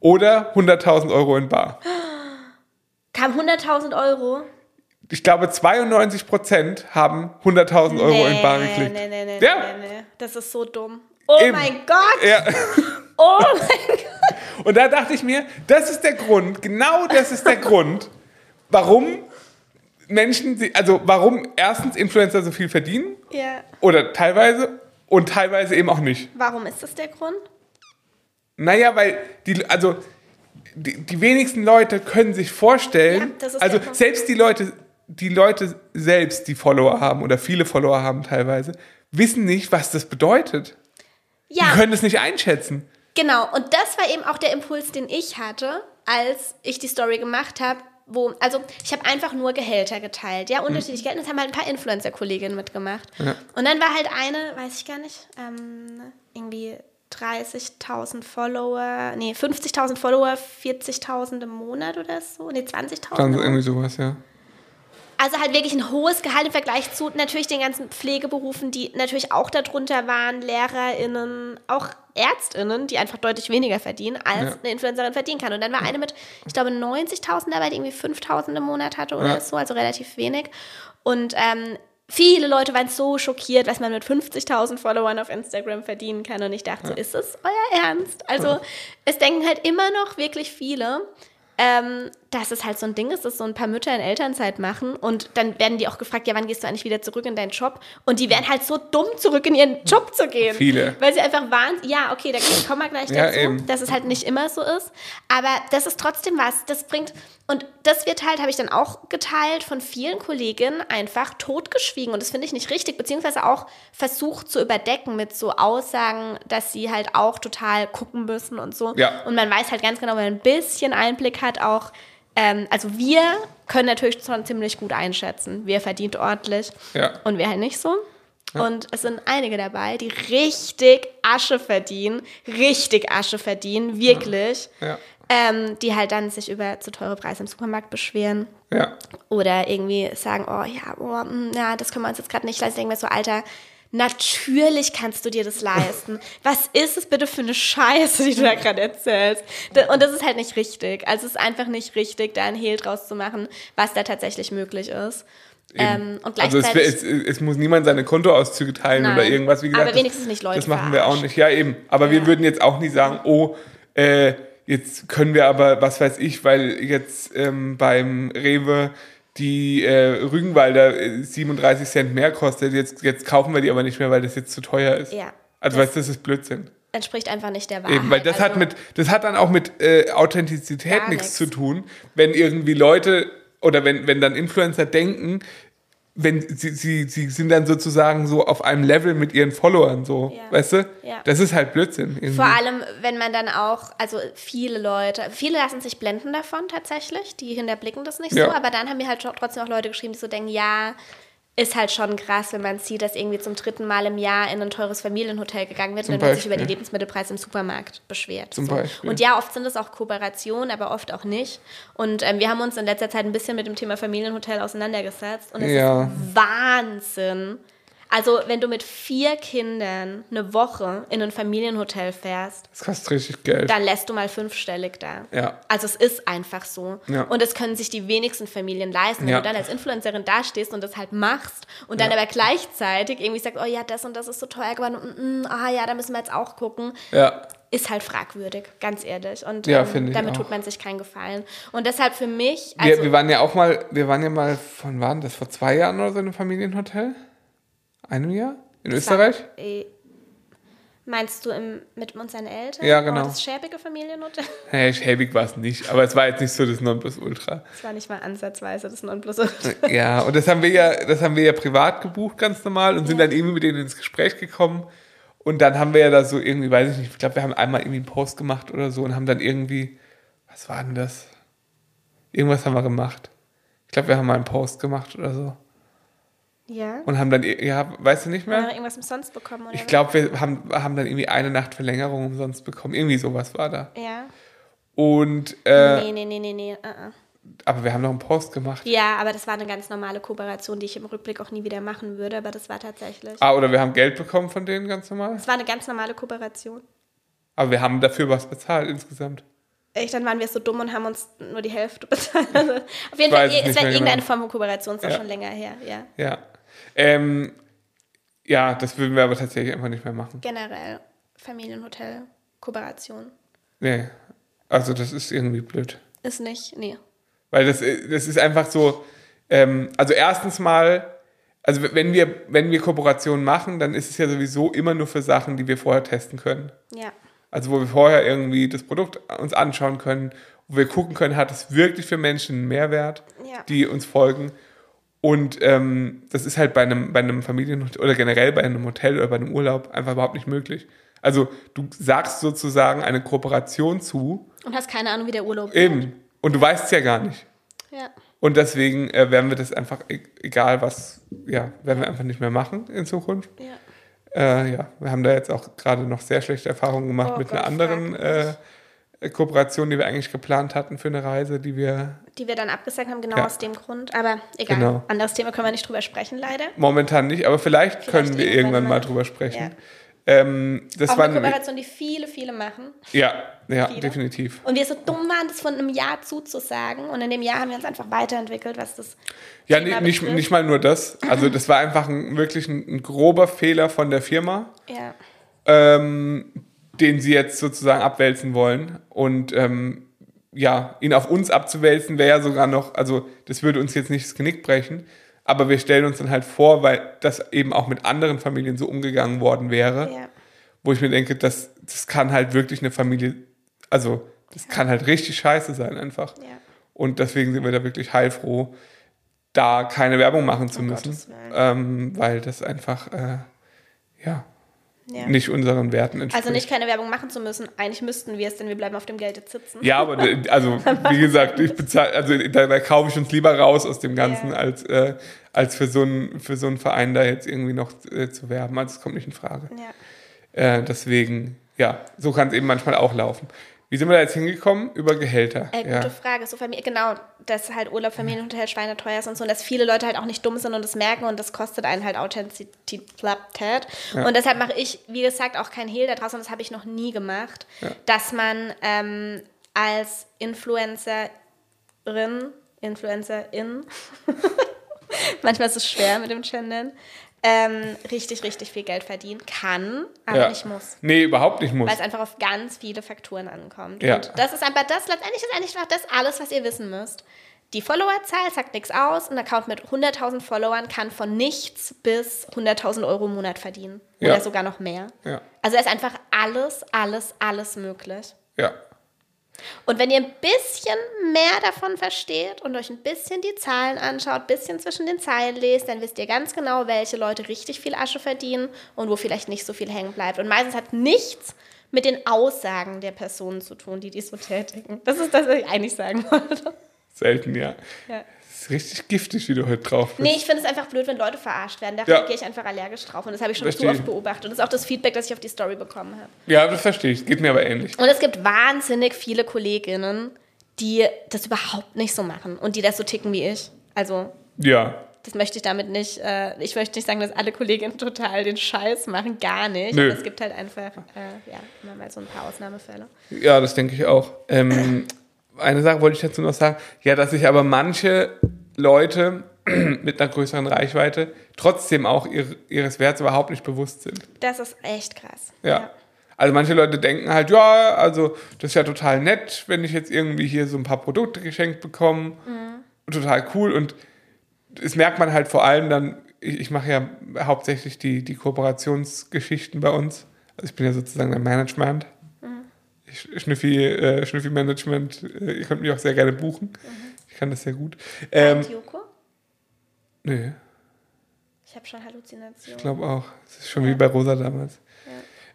[0.00, 1.80] oder 100.000 Euro in Bar?
[3.12, 4.42] Kam 100.000 Euro.
[5.10, 8.92] Ich glaube, 92% haben 100.000 Euro in Bar geklickt.
[8.92, 9.56] nee, nee, nee, Ja.
[9.78, 10.02] nee, nee.
[10.18, 11.00] Das ist so dumm.
[11.28, 11.52] Oh Eben.
[11.52, 12.28] mein Gott!
[12.28, 12.44] Ja.
[13.18, 13.58] Oh mein
[13.96, 14.66] Gott!
[14.66, 18.10] Und da dachte ich mir, das ist der Grund, genau das ist der Grund,
[18.68, 19.20] warum
[20.08, 23.62] Menschen, also warum erstens Influencer so viel verdienen Ja.
[23.80, 26.28] oder teilweise und teilweise eben auch nicht.
[26.34, 27.36] Warum ist das der Grund?
[28.56, 29.96] Naja, weil die, also
[30.74, 34.72] die, die wenigsten Leute können sich vorstellen, Ja, das ist also selbst die Leute,
[35.08, 38.72] die Leute selbst, die Follower haben oder viele Follower haben teilweise,
[39.10, 40.76] wissen nicht, was das bedeutet.
[41.50, 42.88] Die Ja, können es nicht einschätzen.
[43.14, 43.44] genau.
[43.54, 47.60] Und das war eben auch der Impuls, den ich hatte, als ich die Story gemacht
[47.60, 47.80] habe.
[48.06, 51.16] Wo, also ich habe einfach nur Gehälter geteilt, ja, unterschiedlich Geld.
[51.16, 53.08] Und das haben halt ein paar Influencer-Kolleginnen mitgemacht.
[53.18, 53.34] Ja.
[53.54, 56.76] Und dann war halt eine, weiß ich gar nicht, ähm, irgendwie
[57.12, 63.16] 30.000 Follower, nee, 50.000 Follower, 40.000 im Monat oder so, nee, 20.000.
[63.16, 64.16] Dann im irgendwie sowas, ja.
[65.18, 69.32] Also halt wirklich ein hohes Gehalt im Vergleich zu natürlich den ganzen Pflegeberufen, die natürlich
[69.32, 74.58] auch darunter waren, LehrerInnen, auch ÄrztInnen, die einfach deutlich weniger verdienen, als Ja.
[74.62, 75.52] eine Influencerin verdienen kann.
[75.52, 76.14] Und dann war eine mit,
[76.46, 79.40] ich glaube, 90.000 dabei, die irgendwie 5.000 im Monat hatte oder Ja.
[79.40, 80.50] so, also relativ wenig.
[81.02, 86.22] Und ähm, viele Leute waren so schockiert, was man mit 50.000 Followern auf Instagram verdienen
[86.22, 86.42] kann.
[86.42, 88.28] Und ich dachte, so, ist es euer Ernst?
[88.28, 88.58] Also
[89.04, 91.02] es denken halt immer noch wirklich viele,
[91.58, 94.58] ähm, dass es halt so ein Ding ist, dass so ein paar Mütter in Elternzeit
[94.58, 97.36] machen und dann werden die auch gefragt, ja, wann gehst du eigentlich wieder zurück in
[97.36, 97.80] deinen Job?
[98.04, 100.54] Und die werden halt so dumm, zurück in ihren Job zu gehen.
[100.54, 100.96] Viele.
[101.00, 103.66] Weil sie einfach waren, ja, okay, da kommen wir gleich Ja, dazu, eben.
[103.66, 104.90] dass es halt nicht immer so ist.
[105.28, 107.12] Aber das ist trotzdem was, das bringt,
[107.48, 112.12] und das wird halt, habe ich dann auch geteilt, von vielen Kolleginnen einfach totgeschwiegen.
[112.12, 116.72] Und das finde ich nicht richtig, beziehungsweise auch versucht zu überdecken mit so Aussagen, dass
[116.72, 118.94] sie halt auch total gucken müssen und so.
[118.96, 119.22] Ja.
[119.24, 121.92] Und man weiß halt ganz genau, wenn man ein bisschen Einblick hat, auch,
[122.36, 123.22] ähm, also wir
[123.66, 127.12] können natürlich schon ziemlich gut einschätzen, wer verdient ordentlich Ja.
[127.24, 127.96] und wer halt nicht so.
[128.54, 134.70] Und es sind einige dabei, die richtig Asche verdienen, richtig Asche verdienen, wirklich.
[134.80, 134.98] Ja.
[135.28, 138.96] Ähm, die halt dann sich über zu teure Preise im Supermarkt beschweren Ja.
[139.28, 142.60] oder irgendwie sagen, oh ja, oh, mm, ja das können wir uns jetzt gerade nicht
[142.60, 142.76] leisten.
[142.76, 143.42] Denken wir so, Alter,
[143.92, 146.18] natürlich kannst du dir das leisten.
[146.42, 149.44] Was ist es bitte für eine Scheiße, die du da gerade erzählst?
[149.92, 151.06] Und das ist halt nicht richtig.
[151.06, 154.50] Also es ist einfach nicht richtig, da ein Hehl draus zu machen, was da tatsächlich
[154.52, 155.24] möglich ist.
[155.74, 157.12] Ähm, und Also es, gleichzeitig...
[157.12, 159.14] es, es muss niemand seine Kontoauszüge teilen Nein.
[159.14, 159.62] oder irgendwas.
[159.62, 161.36] Wie gesagt, Aber wenigstens nicht Leute Das machen wir auch nicht.
[161.36, 161.76] Ja, eben.
[161.88, 163.56] Aber wir würden jetzt auch nicht sagen, oh,
[163.94, 164.34] äh,
[164.66, 168.90] jetzt können wir aber, was weiß ich, weil jetzt ähm, beim Rewe
[169.38, 173.98] die äh, Rügenwalder äh, 37 Cent mehr kostet, jetzt, jetzt kaufen wir die aber nicht
[173.98, 175.12] mehr, weil das jetzt zu teuer ist.
[175.12, 175.32] Ja.
[175.60, 176.70] Also Das- weißt du, das ist Blödsinn.
[176.92, 177.96] entspricht einfach nicht der Wahrheit.
[177.96, 181.46] Eben, weil das hat Also- mit, das hat dann auch mit äh, Authentizität nichts zu
[181.46, 185.40] tun, wenn irgendwie Leute oder wenn, wenn dann Influencer denken,
[186.18, 190.32] wenn sie, sie, sie sind dann sozusagen so auf einem Level mit ihren Followern, so,
[190.34, 190.50] Ja.
[190.50, 190.76] weißt du?
[191.02, 191.20] Ja.
[191.24, 192.16] Das ist halt Blödsinn.
[192.16, 192.30] Irgendwie.
[192.36, 197.36] Vor allem, wenn man dann auch, also viele Leute, viele lassen sich blenden davon tatsächlich,
[197.36, 198.46] die hinterblicken das nicht Ja.
[198.46, 200.94] so, aber dann haben mir halt tro- trotzdem auch Leute geschrieben, die so denken, ja,
[201.58, 204.60] ist halt schon krass, wenn man sieht, dass irgendwie zum dritten Mal im Jahr in
[204.60, 206.66] ein teures Familienhotel gegangen wird Zum und dann wird sich über die.
[206.66, 208.52] Lebensmittelpreise im Supermarkt beschwert.
[208.52, 208.74] Zum so.
[208.74, 209.08] Beispiel.
[209.08, 211.60] Und ja, oft sind es auch Kooperationen, aber oft auch nicht.
[211.94, 215.54] Und ähm, wir haben uns in letzter Zeit ein bisschen mit dem Thema Familienhotel auseinandergesetzt
[215.54, 216.04] und es Ja.
[216.04, 217.58] ist Wahnsinn.
[218.08, 223.42] Also, wenn du mit vier Kindern eine Woche in ein Familienhotel fährst, Das kostet richtig
[223.42, 223.68] Geld.
[223.68, 225.24] dann lässt du mal fünfstellig da.
[225.32, 225.60] Ja.
[225.68, 227.00] Also es ist einfach so.
[227.08, 227.22] Ja.
[227.22, 229.24] Und das können sich die wenigsten Familien leisten.
[229.24, 229.40] Wenn Ja.
[229.40, 232.16] du dann als Influencerin dastehst und das halt machst und dann Ja.
[232.16, 235.46] aber gleichzeitig irgendwie sagst, oh ja, das und das ist so teuer geworden und mm,
[235.46, 236.92] ah ja, da müssen wir jetzt auch gucken.
[237.12, 237.42] Ja.
[237.72, 239.44] ist halt fragwürdig, ganz ehrlich.
[239.44, 240.36] Und Ja, ähm, damit auch.
[240.38, 241.42] tut man sich keinen Gefallen.
[241.72, 244.56] Und deshalb für mich, also wir, wir waren ja auch mal, wir waren ja mal,
[244.56, 247.14] von wann das, vor zwei Jahren oder so in einem Familienhotel?
[248.08, 248.56] Einem Jahr?
[248.82, 249.44] In Österreich?
[249.56, 249.86] Äh,
[251.08, 252.84] Meinst du im, mit unseren Eltern?
[252.84, 253.20] Ja, genau.
[253.22, 254.42] Oh, das schäbige Familienhotel?
[254.70, 257.62] Hey, schäbig war es nicht, aber es war jetzt nicht so das Nonplusultra.
[257.70, 259.88] Das war nicht mal ansatzweise das Nonplusultra.
[259.88, 263.06] Ja, und das haben wir ja, das haben wir ja privat gebucht, ganz normal, und
[263.06, 264.84] sind dann irgendwie mit denen ins Gespräch gekommen.
[265.38, 267.54] Und dann haben wir ja da so irgendwie, weiß ich nicht, ich glaube, wir haben
[267.54, 270.00] einmal irgendwie einen Post gemacht oder so und haben dann irgendwie,
[270.48, 271.28] was war denn das?
[272.32, 273.30] Irgendwas haben wir gemacht.
[273.86, 275.56] Ich glaube, wir haben mal einen Post gemacht oder so.
[276.68, 277.00] Ja?
[277.06, 278.70] Und haben dann, ja, weißt du nicht Haben wir mehr?
[278.72, 279.74] irgendwas umsonst bekommen, oder?
[279.74, 282.94] Ich glaube, wir haben, haben dann irgendwie eine Nacht Verlängerung umsonst bekommen.
[282.94, 283.92] Irgendwie sowas war da.
[283.96, 284.24] Ja.
[284.94, 286.72] Und, äh, nee, nee, nee, nee, nee.
[286.72, 287.12] Uh -uh.
[287.66, 288.82] aber wir haben noch einen Post gemacht.
[288.86, 291.80] Ja, aber das war eine ganz normale Kooperation, die ich im Rückblick auch nie wieder
[291.80, 293.34] machen würde, aber das war tatsächlich.
[293.40, 295.34] Ah, oder wir haben Geld bekommen von denen ganz normal.
[295.34, 296.80] Das war eine ganz normale Kooperation.
[297.54, 299.44] Aber wir haben dafür was bezahlt insgesamt.
[299.94, 302.48] Echt, dann waren wir so dumm und haben uns nur die Hälfte bezahlt.
[302.52, 304.26] Also, auf jeden Fall, es war mehr irgendeine genau.
[304.26, 305.16] Form von Kooperation, ist auch Ja.
[305.16, 306.02] schon länger her, ja.
[306.16, 306.38] Ja.
[306.94, 307.52] Ähm,
[308.44, 310.40] ja, das würden wir aber tatsächlich einfach nicht mehr machen.
[310.40, 311.00] Generell
[311.36, 312.22] Familienhotel,
[312.60, 313.30] Kooperation.
[313.80, 314.04] Nee.
[314.68, 315.98] Also das ist irgendwie blöd.
[316.22, 316.96] Ist nicht, nee.
[317.50, 319.04] Weil das, äh, das ist einfach so,
[319.48, 321.14] ähm, also erstens mal,
[321.62, 325.22] also wenn wir, wenn wir Kooperationen machen, dann ist es ja sowieso immer nur für
[325.22, 326.72] Sachen, die wir vorher testen können.
[326.94, 327.12] Ja.
[327.50, 330.32] Also wo wir vorher irgendwie das Produkt uns anschauen können,
[330.68, 333.62] wo wir gucken können, hat es wirklich für Menschen einen Mehrwert, Ja.
[333.68, 334.50] die uns folgen.
[335.26, 339.16] Und ähm, das ist halt bei einem, bei einem Familienhotel oder generell bei einem Hotel
[339.18, 340.86] oder bei einem Urlaub einfach überhaupt nicht möglich.
[341.20, 346.12] Also du sagst sozusagen eine Kooperation zu, Und hast keine Ahnung, wie der Urlaub eben,
[346.42, 347.44] und du weißt es ja gar nicht.
[347.90, 348.10] Ja.
[348.38, 352.38] Und deswegen äh, werden wir das einfach, e- egal was, ja, werden wir einfach nicht
[352.38, 353.50] mehr machen in Zukunft.
[353.58, 353.74] ja.
[354.32, 357.48] Äh, ja, wir haben da jetzt auch gerade noch sehr schlechte Erfahrungen gemacht Oh mit
[357.48, 358.52] Gott, einer anderen äh,
[359.32, 363.10] Kooperation, die wir eigentlich geplant hatten für eine Reise, die wir Die wir dann abgesagt
[363.10, 363.46] haben, genau Ja.
[363.46, 364.14] aus dem Grund.
[364.14, 364.76] Aber egal.
[364.76, 365.02] Genau.
[365.08, 366.64] Anderes Thema können wir nicht drüber sprechen, leider.
[366.76, 369.62] momentan nicht, aber vielleicht, können wir irgendwann mal drüber sprechen.
[369.62, 369.70] Ja.
[370.28, 372.92] Ähm, das Auch war eine Kooperation, die viele, viele machen.
[373.12, 373.32] ja,
[373.68, 374.00] ja, Viele.
[374.00, 374.60] definitiv.
[374.64, 377.04] Und wir so dumm waren, das von einem Jahr zuzusagen.
[377.08, 379.16] Und in dem Jahr haben wir uns einfach weiterentwickelt, was das
[379.68, 380.36] Ja, Thema ni- nicht, betrifft.
[380.36, 381.18] nicht mal nur das.
[381.28, 384.70] Also das war einfach ein, wirklich ein, ein grober Fehler von der Firma.
[384.88, 385.14] Ja.
[385.64, 386.52] ähm,
[387.00, 388.98] den sie jetzt sozusagen abwälzen wollen.
[389.08, 390.06] Und ähm,
[390.52, 394.24] ja, ihn auf uns abzuwälzen, wäre ja sogar noch, also das würde uns jetzt nicht
[394.24, 395.06] das Genick brechen,
[395.44, 398.86] aber wir stellen uns dann halt vor, weil das eben auch mit anderen Familien so
[398.88, 400.28] umgegangen worden wäre, Ja.
[400.82, 403.34] wo ich mir denke, das, das kann halt wirklich eine Familie,
[403.90, 406.34] also das kann halt richtig scheiße sein einfach.
[406.38, 406.44] Ja.
[406.94, 408.74] Und deswegen sind wir da wirklich heilfroh,
[409.52, 411.16] da keine Werbung machen zu Um müssen,
[411.54, 413.38] ähm, weil das einfach, äh,
[414.24, 414.44] ja,
[415.06, 415.26] ja.
[415.26, 416.44] nicht unseren Werten entspricht.
[416.44, 417.68] Also nicht keine Werbung machen zu müssen.
[417.76, 419.78] Eigentlich müssten wir es, denn wir bleiben auf dem Geld jetzt sitzen.
[419.82, 420.78] Ja, aber d- also
[421.10, 424.50] wie gesagt, ich bezahle, also da, da kaufe ich uns lieber raus aus dem Ganzen,
[424.50, 424.56] Ja.
[424.56, 425.14] als, äh,
[425.52, 428.78] als für so einen für so einen Verein da jetzt irgendwie noch äh, zu werben.
[428.78, 429.70] Also es kommt nicht in Frage.
[429.76, 430.78] Ja.
[430.78, 433.46] Äh, deswegen, ja, so kann es eben manchmal auch laufen.
[433.88, 434.92] Wie sind wir da jetzt hingekommen?
[434.94, 435.68] Über Gehälter.
[435.72, 436.10] Äh, gute ja.
[436.10, 436.46] Frage.
[436.46, 439.44] So Familie, genau, dass halt Urlaub, Familienhotel, Schweine teuer ist und so.
[439.44, 441.84] Und dass viele Leute halt auch nicht dumm sind und das merken und das kostet
[441.84, 443.06] einen halt Authentizität.
[444.14, 446.38] Und deshalb mache ich, wie gesagt, auch kein Hehl da draußen.
[446.38, 447.66] Das habe ich noch nie gemacht,
[448.06, 449.42] dass man ähm,
[449.74, 451.30] als Influencerin,
[452.80, 453.86] Influencerin,
[455.42, 456.92] manchmal ist es schwer mit dem Gendern,
[457.42, 460.48] ähm, richtig, richtig viel Geld verdienen kann, aber ja.
[460.48, 461.88] nicht muss Nee, überhaupt nicht muss.
[461.88, 464.02] weil es einfach auf ganz viele Faktoren ankommt.
[464.02, 464.16] Ja.
[464.16, 467.24] Und das ist einfach das, letztendlich ist eigentlich einfach das alles, was ihr wissen müsst.
[467.72, 469.28] Die Followerzahl sagt nichts aus.
[469.28, 474.00] Ein Account mit 100.000 Followern kann von nichts bis 100.000 Euro im Monat verdienen.
[474.20, 474.34] Ja.
[474.34, 475.08] Oder sogar noch mehr.
[475.24, 475.40] Ja.
[475.62, 478.34] Also ist einfach alles, alles, alles möglich.
[478.56, 478.72] Ja.
[479.84, 480.98] Und wenn ihr ein bisschen
[481.32, 485.56] mehr davon versteht und euch ein bisschen die Zahlen anschaut, ein bisschen zwischen den Zeilen
[485.56, 489.48] lest, dann wisst ihr ganz genau, welche Leute richtig viel Asche verdienen und wo vielleicht
[489.48, 490.38] nicht so viel hängen bleibt.
[490.38, 491.54] Und meistens hat nichts
[491.90, 495.00] mit den Aussagen der Personen zu tun, die dies so tätigen.
[495.04, 496.74] Das ist das, was ich eigentlich sagen wollte.
[497.14, 497.74] Selten, ja.
[498.08, 498.24] Ja.
[498.56, 500.20] Das ist richtig giftig, wie du heute drauf bist.
[500.20, 501.96] Nee, ich finde es einfach blöd, wenn Leute verarscht werden.
[501.98, 502.16] Da Ja.
[502.20, 503.26] reagiere ich einfach allergisch drauf.
[503.26, 503.90] Und das habe ich schon Verstehe.
[503.92, 504.44] zu oft beobachtet.
[504.46, 506.30] Und das ist auch das Feedback, das ich auf die Story bekommen habe.
[506.46, 507.26] Ja, das verstehe ich.
[507.26, 507.98] Geht mir aber ähnlich.
[507.98, 510.30] Und es gibt wahnsinnig viele Kolleginnen,
[510.80, 513.70] die das überhaupt nicht so machen und die das so ticken wie ich.
[513.94, 514.94] Also, Ja.
[515.22, 518.56] das möchte ich damit nicht, äh, ich möchte nicht sagen, dass alle Kolleginnen total den
[518.56, 519.94] Scheiß machen, gar nicht.
[519.94, 520.06] Nö.
[520.10, 523.06] Aber es gibt halt einfach, äh, ja, immer mal so ein paar Ausnahmefälle.
[523.30, 524.30] Ja, das denke ich auch.
[524.48, 525.06] Ähm,
[525.58, 526.76] eine Sache wollte ich dazu noch sagen.
[527.02, 528.30] Ja, dass sich aber manche
[528.76, 534.20] Leute mit einer größeren Reichweite trotzdem auch ihr, ihres Werts überhaupt nicht bewusst sind.
[534.40, 535.52] Das ist echt krass.
[535.62, 535.90] Ja.
[536.36, 540.10] Also manche Leute denken halt, ja, also das ist ja total nett, wenn ich jetzt
[540.10, 542.32] irgendwie hier so ein paar Produkte geschenkt bekomme.
[542.46, 543.10] Mhm.
[543.10, 543.72] Total cool.
[543.72, 543.94] Und
[544.70, 549.80] das merkt man halt vor allem dann, ich, ich mache ja hauptsächlich die, die Kooperationsgeschichten
[549.80, 550.26] bei uns.
[550.56, 552.06] Also ich bin ja sozusagen der Management.
[553.20, 556.68] Schnüffi, äh, Schnüffi Management, äh, ihr könnt mich auch sehr gerne buchen.
[556.68, 557.14] Mhm.
[557.28, 557.96] Ich kann das sehr gut.
[558.32, 559.00] Ähm, Joko?
[560.24, 560.50] Nö.
[561.66, 562.76] Ich habe schon Halluzinationen.
[562.76, 563.24] Ich glaube auch.
[563.44, 563.90] Das ist schon ja.
[563.90, 564.78] wie bei Rosa damals.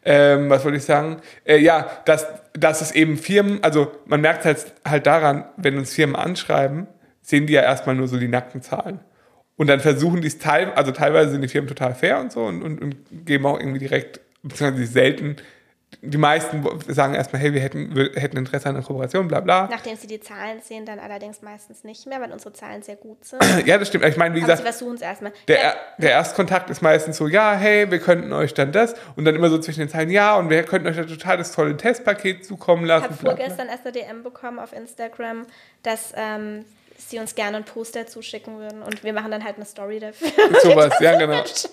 [0.04, 1.22] Ähm, was wollte ich sagen?
[1.44, 5.94] Äh, ja, dass, dass es eben Firmen, also man merkt halt, halt daran, wenn uns
[5.94, 6.88] Firmen anschreiben,
[7.22, 9.00] sehen die ja erstmal nur so die nackten Zahlen.
[9.58, 12.46] Und dann versuchen die es teilweise, also teilweise sind die Firmen total fair und so
[12.46, 15.36] und, und, und geben auch irgendwie direkt, beziehungsweise selten
[16.02, 19.68] die meisten sagen erstmal, hey, wir hätten, wir hätten Interesse an einer Kooperation, bla bla.
[19.70, 23.24] Nachdem sie die Zahlen sehen, dann allerdings meistens nicht mehr, weil unsere Zahlen sehr gut
[23.26, 23.42] sind.
[23.66, 24.06] ja, das stimmt.
[24.06, 25.34] Ich meine, wie Aber gesagt, sie versuchen es erstmal.
[25.48, 29.36] Der, der Erstkontakt ist meistens so, ja, hey, wir könnten euch dann das und dann
[29.36, 32.46] immer so zwischen den Zeilen, ja, und wir könnten euch ein total das tolle Testpaket
[32.46, 33.06] zukommen lassen.
[33.12, 35.46] Ich habe vorgestern erst eine DM bekommen auf Instagram,
[35.84, 36.66] dass ähm,
[36.98, 40.30] sie uns gerne ein Poster zuschicken würden und wir machen dann halt eine Story dafür.
[40.62, 41.44] Sowas, ja, genau.
[41.44, 41.70] Scheiße.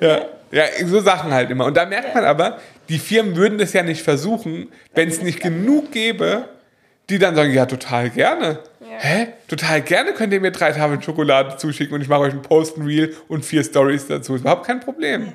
[0.00, 1.66] Ja, ja, so Sachen halt immer.
[1.66, 5.40] Und da merkt man aber, die Firmen würden das ja nicht versuchen, wenn es nicht
[5.40, 6.48] genug gäbe,
[7.10, 8.60] die dann sagen, ja, total gerne.
[8.80, 8.98] Ja.
[8.98, 9.28] Hä?
[9.46, 12.86] Total gerne könnt ihr mir drei Tafeln Schokolade zuschicken und ich mache euch einen ein
[12.86, 14.34] Reel und vier Stories dazu.
[14.34, 15.26] Ist überhaupt kein Problem.
[15.26, 15.32] Ja.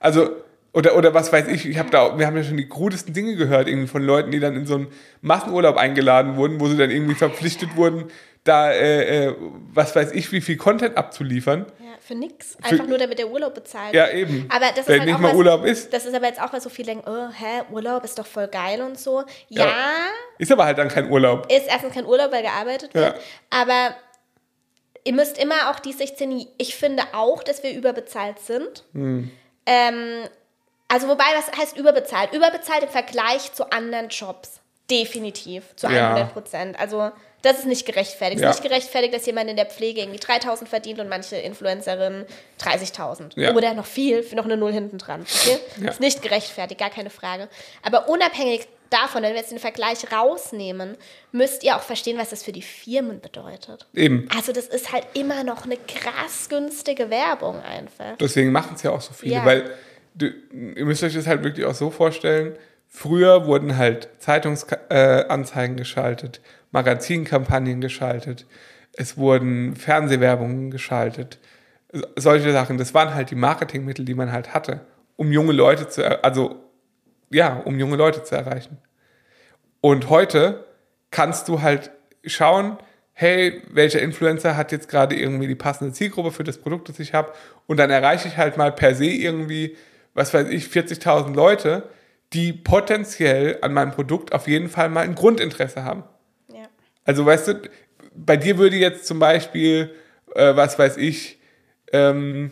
[0.00, 0.30] Also,
[0.72, 3.36] oder, oder was weiß ich, ich habe da, wir haben ja schon die krudesten Dinge
[3.36, 4.88] gehört, irgendwie von Leuten, die dann in so einen
[5.22, 8.04] Massenurlaub eingeladen wurden, wo sie dann irgendwie verpflichtet wurden,
[8.44, 9.34] da, äh, äh,
[9.72, 11.66] was weiß ich, wie viel Content abzuliefern.
[11.80, 12.56] Ja für nix.
[12.62, 14.48] Einfach nur, damit der Urlaub bezahlt Ja, eben.
[14.48, 15.92] Aber das Wenn ist halt nicht mal was, Urlaub ist.
[15.92, 18.48] Das ist aber jetzt auch, weil so viele denken, oh, hä, Urlaub ist doch voll
[18.48, 19.22] geil und so.
[19.48, 19.66] Ja.
[19.66, 19.92] ja.
[20.38, 21.52] Ist aber halt dann kein Urlaub.
[21.52, 23.14] Ist erstens kein Urlaub, weil gearbeitet wird.
[23.14, 23.20] Ja.
[23.50, 23.94] Aber
[25.04, 28.84] ihr müsst immer auch die 16, ich finde auch, dass wir überbezahlt sind.
[28.94, 29.30] Hm.
[29.66, 30.22] Ähm,
[30.88, 32.32] also wobei, was heißt überbezahlt?
[32.32, 34.60] Überbezahlt im Vergleich zu anderen Jobs.
[34.90, 36.76] Definitiv, zu 100 Prozent.
[36.76, 36.80] Ja.
[36.80, 37.12] Also
[37.42, 38.42] das ist nicht gerechtfertigt.
[38.42, 38.50] Ja.
[38.50, 42.24] Es ist nicht gerechtfertigt, dass jemand in der Pflege irgendwie 3000 verdient und manche Influencerinnen
[42.60, 43.38] 30.000.
[43.40, 43.54] Ja.
[43.54, 45.22] Oder noch viel, noch eine Null hinten dran.
[45.22, 45.58] Okay?
[45.80, 45.90] Ja.
[45.90, 47.48] Ist nicht gerechtfertigt, gar keine Frage.
[47.82, 50.96] Aber unabhängig davon, wenn wir jetzt den Vergleich rausnehmen,
[51.32, 53.86] müsst ihr auch verstehen, was das für die Firmen bedeutet.
[53.94, 54.28] Eben.
[54.34, 58.16] Also das ist halt immer noch eine krass günstige Werbung einfach.
[58.18, 59.44] Deswegen machen es ja auch so viele, ja.
[59.44, 59.70] weil
[60.14, 62.56] du, ihr müsst euch das halt wirklich auch so vorstellen,
[62.88, 68.46] früher wurden halt Zeitungsanzeigen äh, geschaltet, Magazinkampagnen geschaltet,
[68.92, 71.38] es wurden Fernsehwerbungen geschaltet.
[72.16, 74.80] Solche Sachen, das waren halt die Marketingmittel, die man halt hatte,
[75.16, 76.56] um junge Leute zu, also
[77.30, 78.78] ja, um junge Leute zu erreichen.
[79.80, 80.66] Und heute
[81.10, 81.90] kannst du halt
[82.24, 82.78] schauen,
[83.12, 87.14] hey, welcher Influencer hat jetzt gerade irgendwie die passende Zielgruppe für das Produkt, das ich
[87.14, 87.32] habe,
[87.66, 89.76] und dann erreiche ich halt mal per se irgendwie,
[90.14, 91.88] was weiß ich, 40.000 Leute,
[92.32, 96.04] die potenziell an meinem Produkt auf jeden Fall mal ein Grundinteresse haben.
[97.08, 97.62] Also weißt du,
[98.14, 99.94] bei dir würde jetzt zum Beispiel,
[100.34, 101.38] äh, was weiß ich,
[101.90, 102.50] ähm,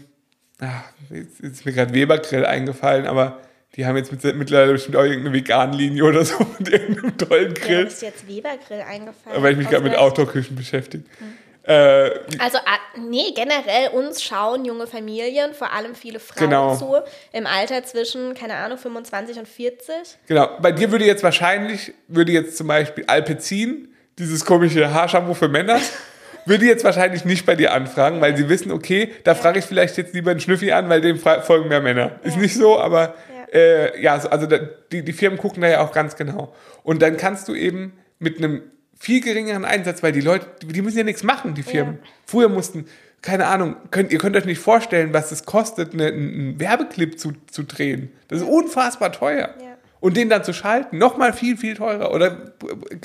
[0.58, 3.42] ach, jetzt ist mir gerade Webergrill eingefallen, aber
[3.74, 7.80] die haben jetzt mittlerweile bestimmt auch irgendeine Vegan-Linie oder so mit irgendeinem tollen Grill.
[7.82, 9.42] Ja, ist jetzt Webergrill eingefallen?
[9.42, 11.04] Weil ich mich gerade mit Outdoor-Küchen beschäftige.
[11.18, 11.34] Hm.
[11.64, 16.76] Äh, also, ah, nee, generell uns schauen junge Familien, vor allem viele Frauen genau.
[16.76, 16.94] zu,
[17.34, 19.94] im Alter zwischen, keine Ahnung, 25 und 40.
[20.26, 25.48] Genau, bei dir würde jetzt wahrscheinlich, würde jetzt zum Beispiel Alpezin dieses komische Haarshampoo für
[25.48, 25.78] Männer,
[26.46, 29.96] würde jetzt wahrscheinlich nicht bei dir anfragen, weil sie wissen, okay, da frage ich vielleicht
[29.96, 32.20] jetzt lieber einen Schnüffi an, weil dem folgen mehr Männer.
[32.22, 33.14] Ist nicht so, aber
[33.52, 34.58] ja, äh, ja also da,
[34.92, 36.54] die, die Firmen gucken da ja auch ganz genau.
[36.82, 38.62] Und dann kannst du eben mit einem
[38.98, 41.98] viel geringeren Einsatz, weil die Leute, die müssen ja nichts machen, die Firmen.
[42.02, 42.10] Ja.
[42.24, 42.86] Früher mussten,
[43.22, 47.32] keine Ahnung, könnt, ihr könnt euch nicht vorstellen, was es kostet, eine, einen Werbeclip zu,
[47.50, 48.10] zu drehen.
[48.28, 49.54] Das ist unfassbar teuer.
[49.60, 49.65] Ja.
[50.00, 52.12] Und den dann zu schalten, nochmal viel, viel teurer.
[52.12, 52.52] Oder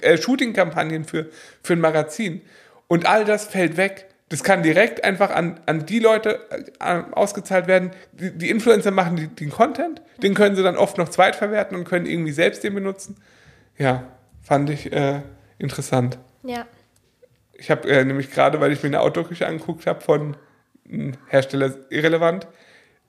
[0.01, 1.30] äh, Shooting-Kampagnen für,
[1.63, 2.41] für ein Magazin.
[2.88, 4.08] Und all das fällt weg.
[4.30, 6.39] Das kann direkt einfach an, an die Leute
[6.80, 7.91] äh, ausgezahlt werden.
[8.13, 11.84] Die, die Influencer machen die, den Content, den können sie dann oft noch zweitverwerten und
[11.84, 13.17] können irgendwie selbst den benutzen.
[13.77, 14.04] Ja,
[14.41, 15.21] fand ich äh,
[15.58, 16.17] interessant.
[16.43, 16.65] Ja.
[17.54, 20.38] Ich habe äh, nämlich gerade, weil ich mir eine Autoküche angeguckt habe von
[21.27, 22.47] Hersteller irrelevant,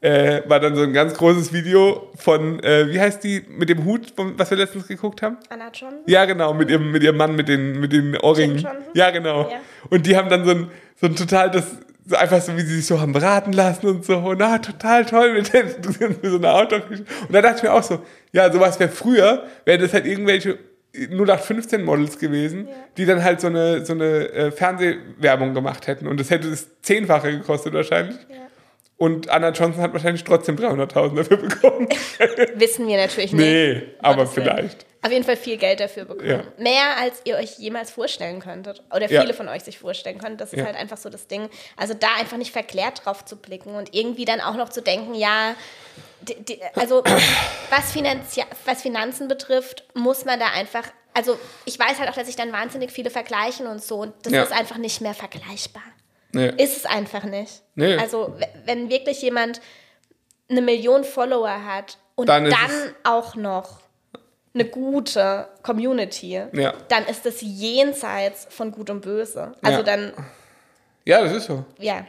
[0.03, 3.85] äh, war dann so ein ganz großes Video von, äh, wie heißt die, mit dem
[3.85, 5.39] Hut, was wir letztens geguckt haben?
[5.49, 5.95] Anna John?
[6.07, 8.67] Ja, genau, mit ihrem, mit ihrem Mann mit den, mit den Ohrringen.
[8.95, 9.49] Ja, genau.
[9.49, 9.61] Ja.
[9.91, 11.65] Und die haben dann so ein, so ein total das,
[12.05, 15.05] so einfach so, wie sie sich so haben beraten lassen und so, und ah, total
[15.05, 15.67] toll mit, den,
[16.01, 17.05] mit so einer Autoküche.
[17.21, 18.01] Und da dachte ich mir auch so,
[18.33, 20.59] ja, sowas wäre früher, wäre das halt irgendwelche
[20.95, 22.75] 0815 Models gewesen, ja.
[22.97, 26.09] die dann halt so eine, so eine äh, Fernsehwerbung gemacht hätten.
[26.09, 28.17] Und das hätte das Zehnfache gekostet wahrscheinlich.
[28.29, 28.43] Ja.
[29.03, 31.89] Und Anna Johnson hat wahrscheinlich trotzdem 300.000 dafür bekommen.
[32.55, 33.45] Wissen wir natürlich nicht.
[33.45, 34.87] nee, aber vielleicht.
[35.03, 36.29] Auf jeden Fall viel Geld dafür bekommen.
[36.31, 36.43] Ja.
[36.57, 38.81] Mehr als ihr euch jemals vorstellen könntet.
[38.95, 39.23] Oder Ja.
[39.23, 40.39] viele von euch sich vorstellen könnten.
[40.39, 40.67] Das ist Ja.
[40.67, 41.49] halt einfach so das Ding.
[41.77, 45.15] Also da einfach nicht verklärt drauf zu blicken und irgendwie dann auch noch zu denken,
[45.17, 45.57] ja,
[46.21, 47.03] die, die, also
[47.71, 50.85] was, Finanzia was Finanzen betrifft, muss man da einfach.
[51.13, 53.97] Also ich weiß halt auch, dass sich dann wahnsinnig viele vergleichen und so.
[53.97, 54.45] Und das Ja.
[54.45, 55.83] ist einfach nicht mehr vergleichbar.
[56.33, 56.49] Nee.
[56.57, 57.63] Ist es einfach nicht.
[57.75, 57.97] Nee.
[57.97, 59.61] Also wenn wirklich jemand
[60.49, 63.81] eine Million Follower hat und Dann dann, auch noch
[64.55, 66.75] eine gute Community, Ja.
[66.89, 69.53] dann ist das jenseits von Gut und Böse.
[69.63, 69.83] Also Ja.
[69.83, 70.13] dann,
[71.05, 71.65] Ja, das ist so.
[71.79, 72.05] ja.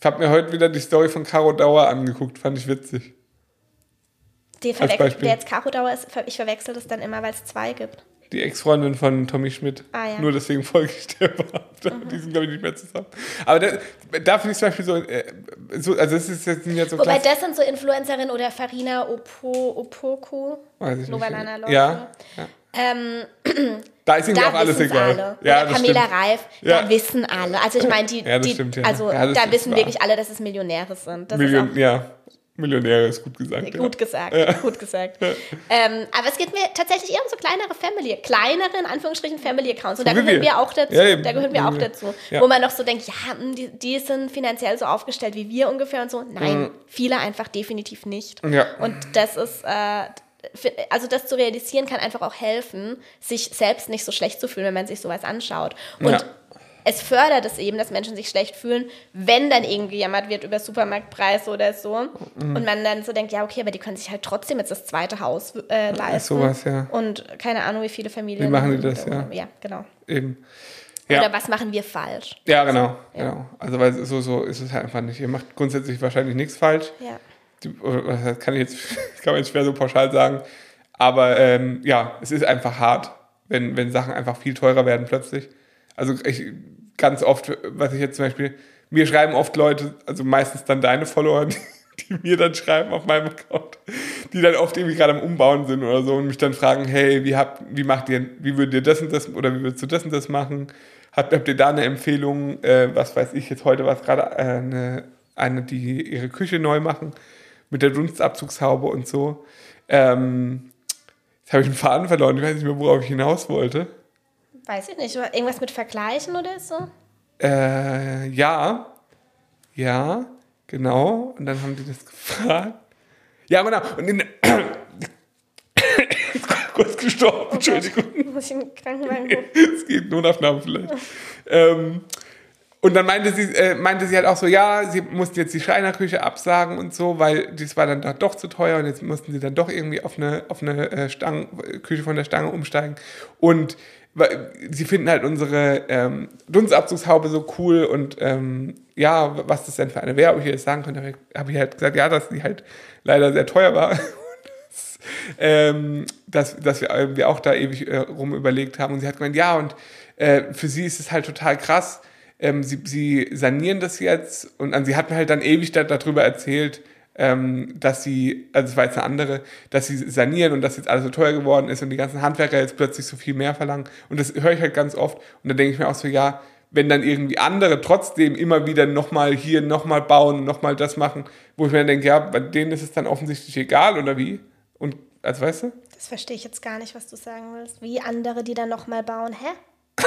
[0.00, 3.14] Ich habe mir heute wieder die Story von Caro Dauer angeguckt, fand ich witzig.
[4.62, 5.24] Die Als Beispiel.
[5.26, 8.04] wer jetzt Karo Dauer ist, ich verwechsel das dann immer, weil es zwei gibt.
[8.32, 9.84] Die Ex-Freundin von Tommy Schmidt.
[9.92, 10.14] Ah, ja.
[10.16, 10.22] Mhm.
[10.22, 11.84] Nur deswegen folge ich der überhaupt.
[12.12, 13.06] Die sind, glaube ich, nicht mehr zusammen.
[13.46, 13.78] Aber da,
[14.22, 15.24] da finde ich zum Beispiel so, äh,
[15.78, 19.72] so also es ist jetzt jetzt so Wobei das sind so Influencerinnen oder Farina Opo,
[19.76, 21.10] Opoku, Weiß ich nicht.
[21.10, 21.72] Novalana Lotte.
[21.72, 22.46] Ja, ja.
[22.74, 23.24] Ähm,
[24.04, 25.02] Da ist irgendwie da auch alles egal.
[25.10, 25.38] alle.
[25.42, 26.14] Ja, Oder das Pamela stimmt.
[26.14, 26.82] Reif, Ja.
[26.82, 27.62] da wissen alle.
[27.62, 29.78] Also ich meine, die, Ja, das die stimmt, also das da wissen wahr.
[29.78, 31.30] wirklich alle, dass es Millionäre sind.
[31.30, 32.06] Das Million, ja,
[32.58, 33.76] Millionäre ist gut gesagt.
[33.78, 34.52] gut gesagt, Ja.
[34.52, 35.18] gut gesagt.
[35.22, 39.70] Ähm, aber es geht mir tatsächlich eher um so kleinere Family, kleinere in Anführungsstrichen Family
[39.70, 40.00] Accounts.
[40.00, 40.58] Und da gehören wir.
[40.58, 40.92] auch dazu.
[40.94, 42.14] Ja, da gehören wir auch dazu.
[42.30, 42.40] Ja.
[42.40, 45.68] Wo man noch so denkt, ja, hm, die, die sind finanziell so aufgestellt wie wir
[45.68, 46.22] ungefähr und so.
[46.22, 48.42] Nein, viele einfach definitiv nicht.
[48.42, 48.52] Mhm.
[48.52, 48.66] Ja.
[48.80, 50.04] Und das ist, äh,
[50.90, 54.66] also das zu realisieren kann einfach auch helfen, sich selbst nicht so schlecht zu fühlen,
[54.66, 55.74] wenn man sich sowas anschaut.
[56.00, 56.20] Und Ja.
[56.88, 60.58] Es fördert es eben, dass Menschen sich schlecht fühlen, wenn dann irgendwie gejammert wird über
[60.58, 62.08] Supermarktpreise oder so.
[62.36, 62.56] Mhm.
[62.56, 64.86] Und man dann so denkt, ja, okay, aber die können sich halt trotzdem jetzt das
[64.86, 66.20] zweite Haus äh, leisten.
[66.20, 66.86] sowas, ja.
[66.90, 68.46] Und keine Ahnung, wie viele Familien.
[68.46, 69.28] Wie machen die das, ja?
[69.30, 69.84] Ja, genau.
[70.06, 70.38] Eben.
[71.08, 71.20] Ja.
[71.20, 72.36] Oder was machen wir falsch?
[72.46, 73.46] Ja, genau, genau.
[73.58, 75.20] Also weil so, so ist es halt einfach nicht.
[75.20, 76.90] Ihr macht grundsätzlich wahrscheinlich nichts falsch.
[77.00, 77.18] Ja.
[78.24, 78.76] Heißt, kann ich jetzt
[79.22, 80.40] kann man jetzt schwer so pauschal sagen.
[80.94, 83.10] Aber ähm, ja, es ist einfach hart,
[83.46, 85.48] wenn, wenn Sachen einfach viel teurer werden plötzlich.
[85.96, 86.52] Also ich
[86.98, 88.54] ganz oft, was ich jetzt zum Beispiel,
[88.90, 91.56] mir schreiben oft Leute, also meistens dann deine Follower, die,
[91.98, 93.78] die mir dann schreiben auf meinem Account,
[94.32, 97.24] die dann oft irgendwie gerade am Umbauen sind oder so und mich dann fragen, hey,
[97.24, 99.86] wie habt, wie macht ihr, wie würdet ihr das und das oder wie würdest du
[99.86, 100.68] das und das machen?
[101.12, 102.62] Habt, habt ihr da eine Empfehlung?
[102.62, 106.80] Äh, was weiß ich jetzt heute war es gerade eine, eine, die ihre Küche neu
[106.80, 107.12] machen
[107.70, 109.44] mit der Dunstabzugshaube und so.
[109.88, 110.70] Ähm,
[111.44, 112.36] jetzt habe ich einen Faden verloren.
[112.36, 113.86] Ich weiß nicht mehr, worauf ich hinaus wollte.
[114.68, 115.16] Weiß ich nicht.
[115.16, 116.90] Irgendwas mit Vergleichen oder so?
[117.42, 118.92] Äh, ja,
[119.74, 120.26] ja,
[120.66, 121.34] genau.
[121.38, 122.74] Und dann haben die das gefragt.
[123.48, 123.80] Ja, genau.
[123.96, 124.22] Und in
[126.74, 128.04] kurz gestorben, Entschuldigung.
[128.34, 129.42] Muss ich im Krankenwagen hoch?
[129.54, 130.92] es geht Notaufnahme vielleicht.
[131.46, 132.02] ähm,
[132.80, 135.60] und dann meinte sie, äh, meinte sie halt auch so, ja, sie mussten jetzt die
[135.60, 139.40] Schreinerküche absagen und so, weil das war dann doch zu teuer und jetzt mussten sie
[139.40, 141.46] dann doch irgendwie auf eine, auf eine äh, Stange,
[141.82, 142.96] Küche von der Stange umsteigen.
[143.40, 143.78] Und
[144.70, 150.02] sie finden halt unsere ähm, Dunstabzugshaube so cool und ähm, ja, was das denn für
[150.02, 152.42] eine wäre, ob ich ihr das sagen könnte, habe ich, halt gesagt, ja, dass die
[152.42, 152.64] halt
[153.04, 153.98] leider sehr teuer war.
[155.38, 158.94] ähm, dass, dass wir, wir auch da ewig äh, rum überlegt haben.
[158.94, 159.74] Und sie hat gemeint, ja, und
[160.16, 162.00] äh, für sie ist es halt total krass.
[162.40, 165.84] Ähm, sie, sie sanieren das jetzt und an sie hat mir halt dann ewig da,
[165.84, 166.82] darüber erzählt,
[167.18, 170.88] ähm, dass sie, also es war jetzt eine andere, dass sie sanieren und dass jetzt
[170.88, 173.88] alles so teuer geworden ist und die ganzen Handwerker jetzt plötzlich so viel mehr verlangen.
[174.08, 175.18] Und das höre ich halt ganz oft.
[175.42, 178.86] Und da denke ich mir auch so, ja, wenn dann irgendwie andere trotzdem immer wieder
[178.86, 181.24] nochmal hier, nochmal bauen, nochmal das machen,
[181.56, 184.38] wo ich mir dann denke, ja, bei denen ist es dann offensichtlich egal oder wie?
[184.78, 185.72] Und, also weißt du?
[185.94, 187.82] Das verstehe ich jetzt gar nicht, was du sagen willst.
[187.82, 189.32] Wie andere, die dann nochmal bauen.
[189.32, 189.48] Hä?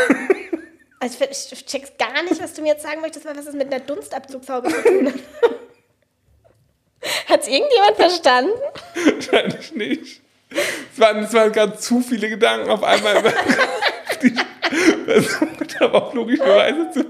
[1.01, 3.83] also ich, check's gar nicht, was du mir jetzt sagen möchtest, was es mit einer
[3.83, 5.19] Dunstabzugshaube zu tun hat.
[7.27, 8.51] Hat's irgendjemand verstanden?
[9.05, 10.21] Wahrscheinlich nicht.
[10.51, 13.23] Es waren, es waren gerade zu viele Gedanken auf einmal,
[14.21, 17.05] die ich versucht habe, auf logischerweise zu,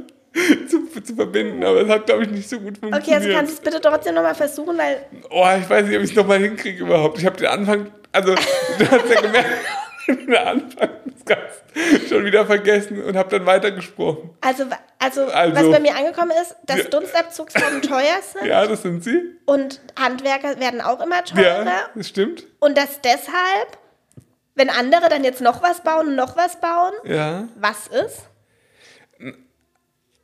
[0.68, 3.04] zu, zu verbinden, aber es hat, glaube ich, nicht so gut funktioniert.
[3.04, 6.04] Okay, also kannst du es bitte trotzdem nochmal versuchen, weil Oh, ich weiß nicht, ob
[6.04, 7.18] ich es nochmal hinkriege überhaupt.
[7.18, 9.50] Ich habe den Anfang, also du hast ja gemerkt,
[10.08, 14.32] den Anfang des Ganzen schon wieder vergessen und habe dann weitergesprochen.
[14.42, 14.66] Also,
[15.00, 16.84] also, Also- was bei mir angekommen ist, dass Ja.
[16.86, 19.22] Dunstabzugshauben teuer sind Ja, das sind sie.
[19.46, 21.66] und Handwerker werden auch immer teurer.
[21.66, 22.46] Ja, das stimmt.
[22.60, 23.78] Und dass deshalb,
[24.56, 27.48] wenn andere dann jetzt noch was bauen und noch was bauen, Ja.
[27.58, 28.24] was ist?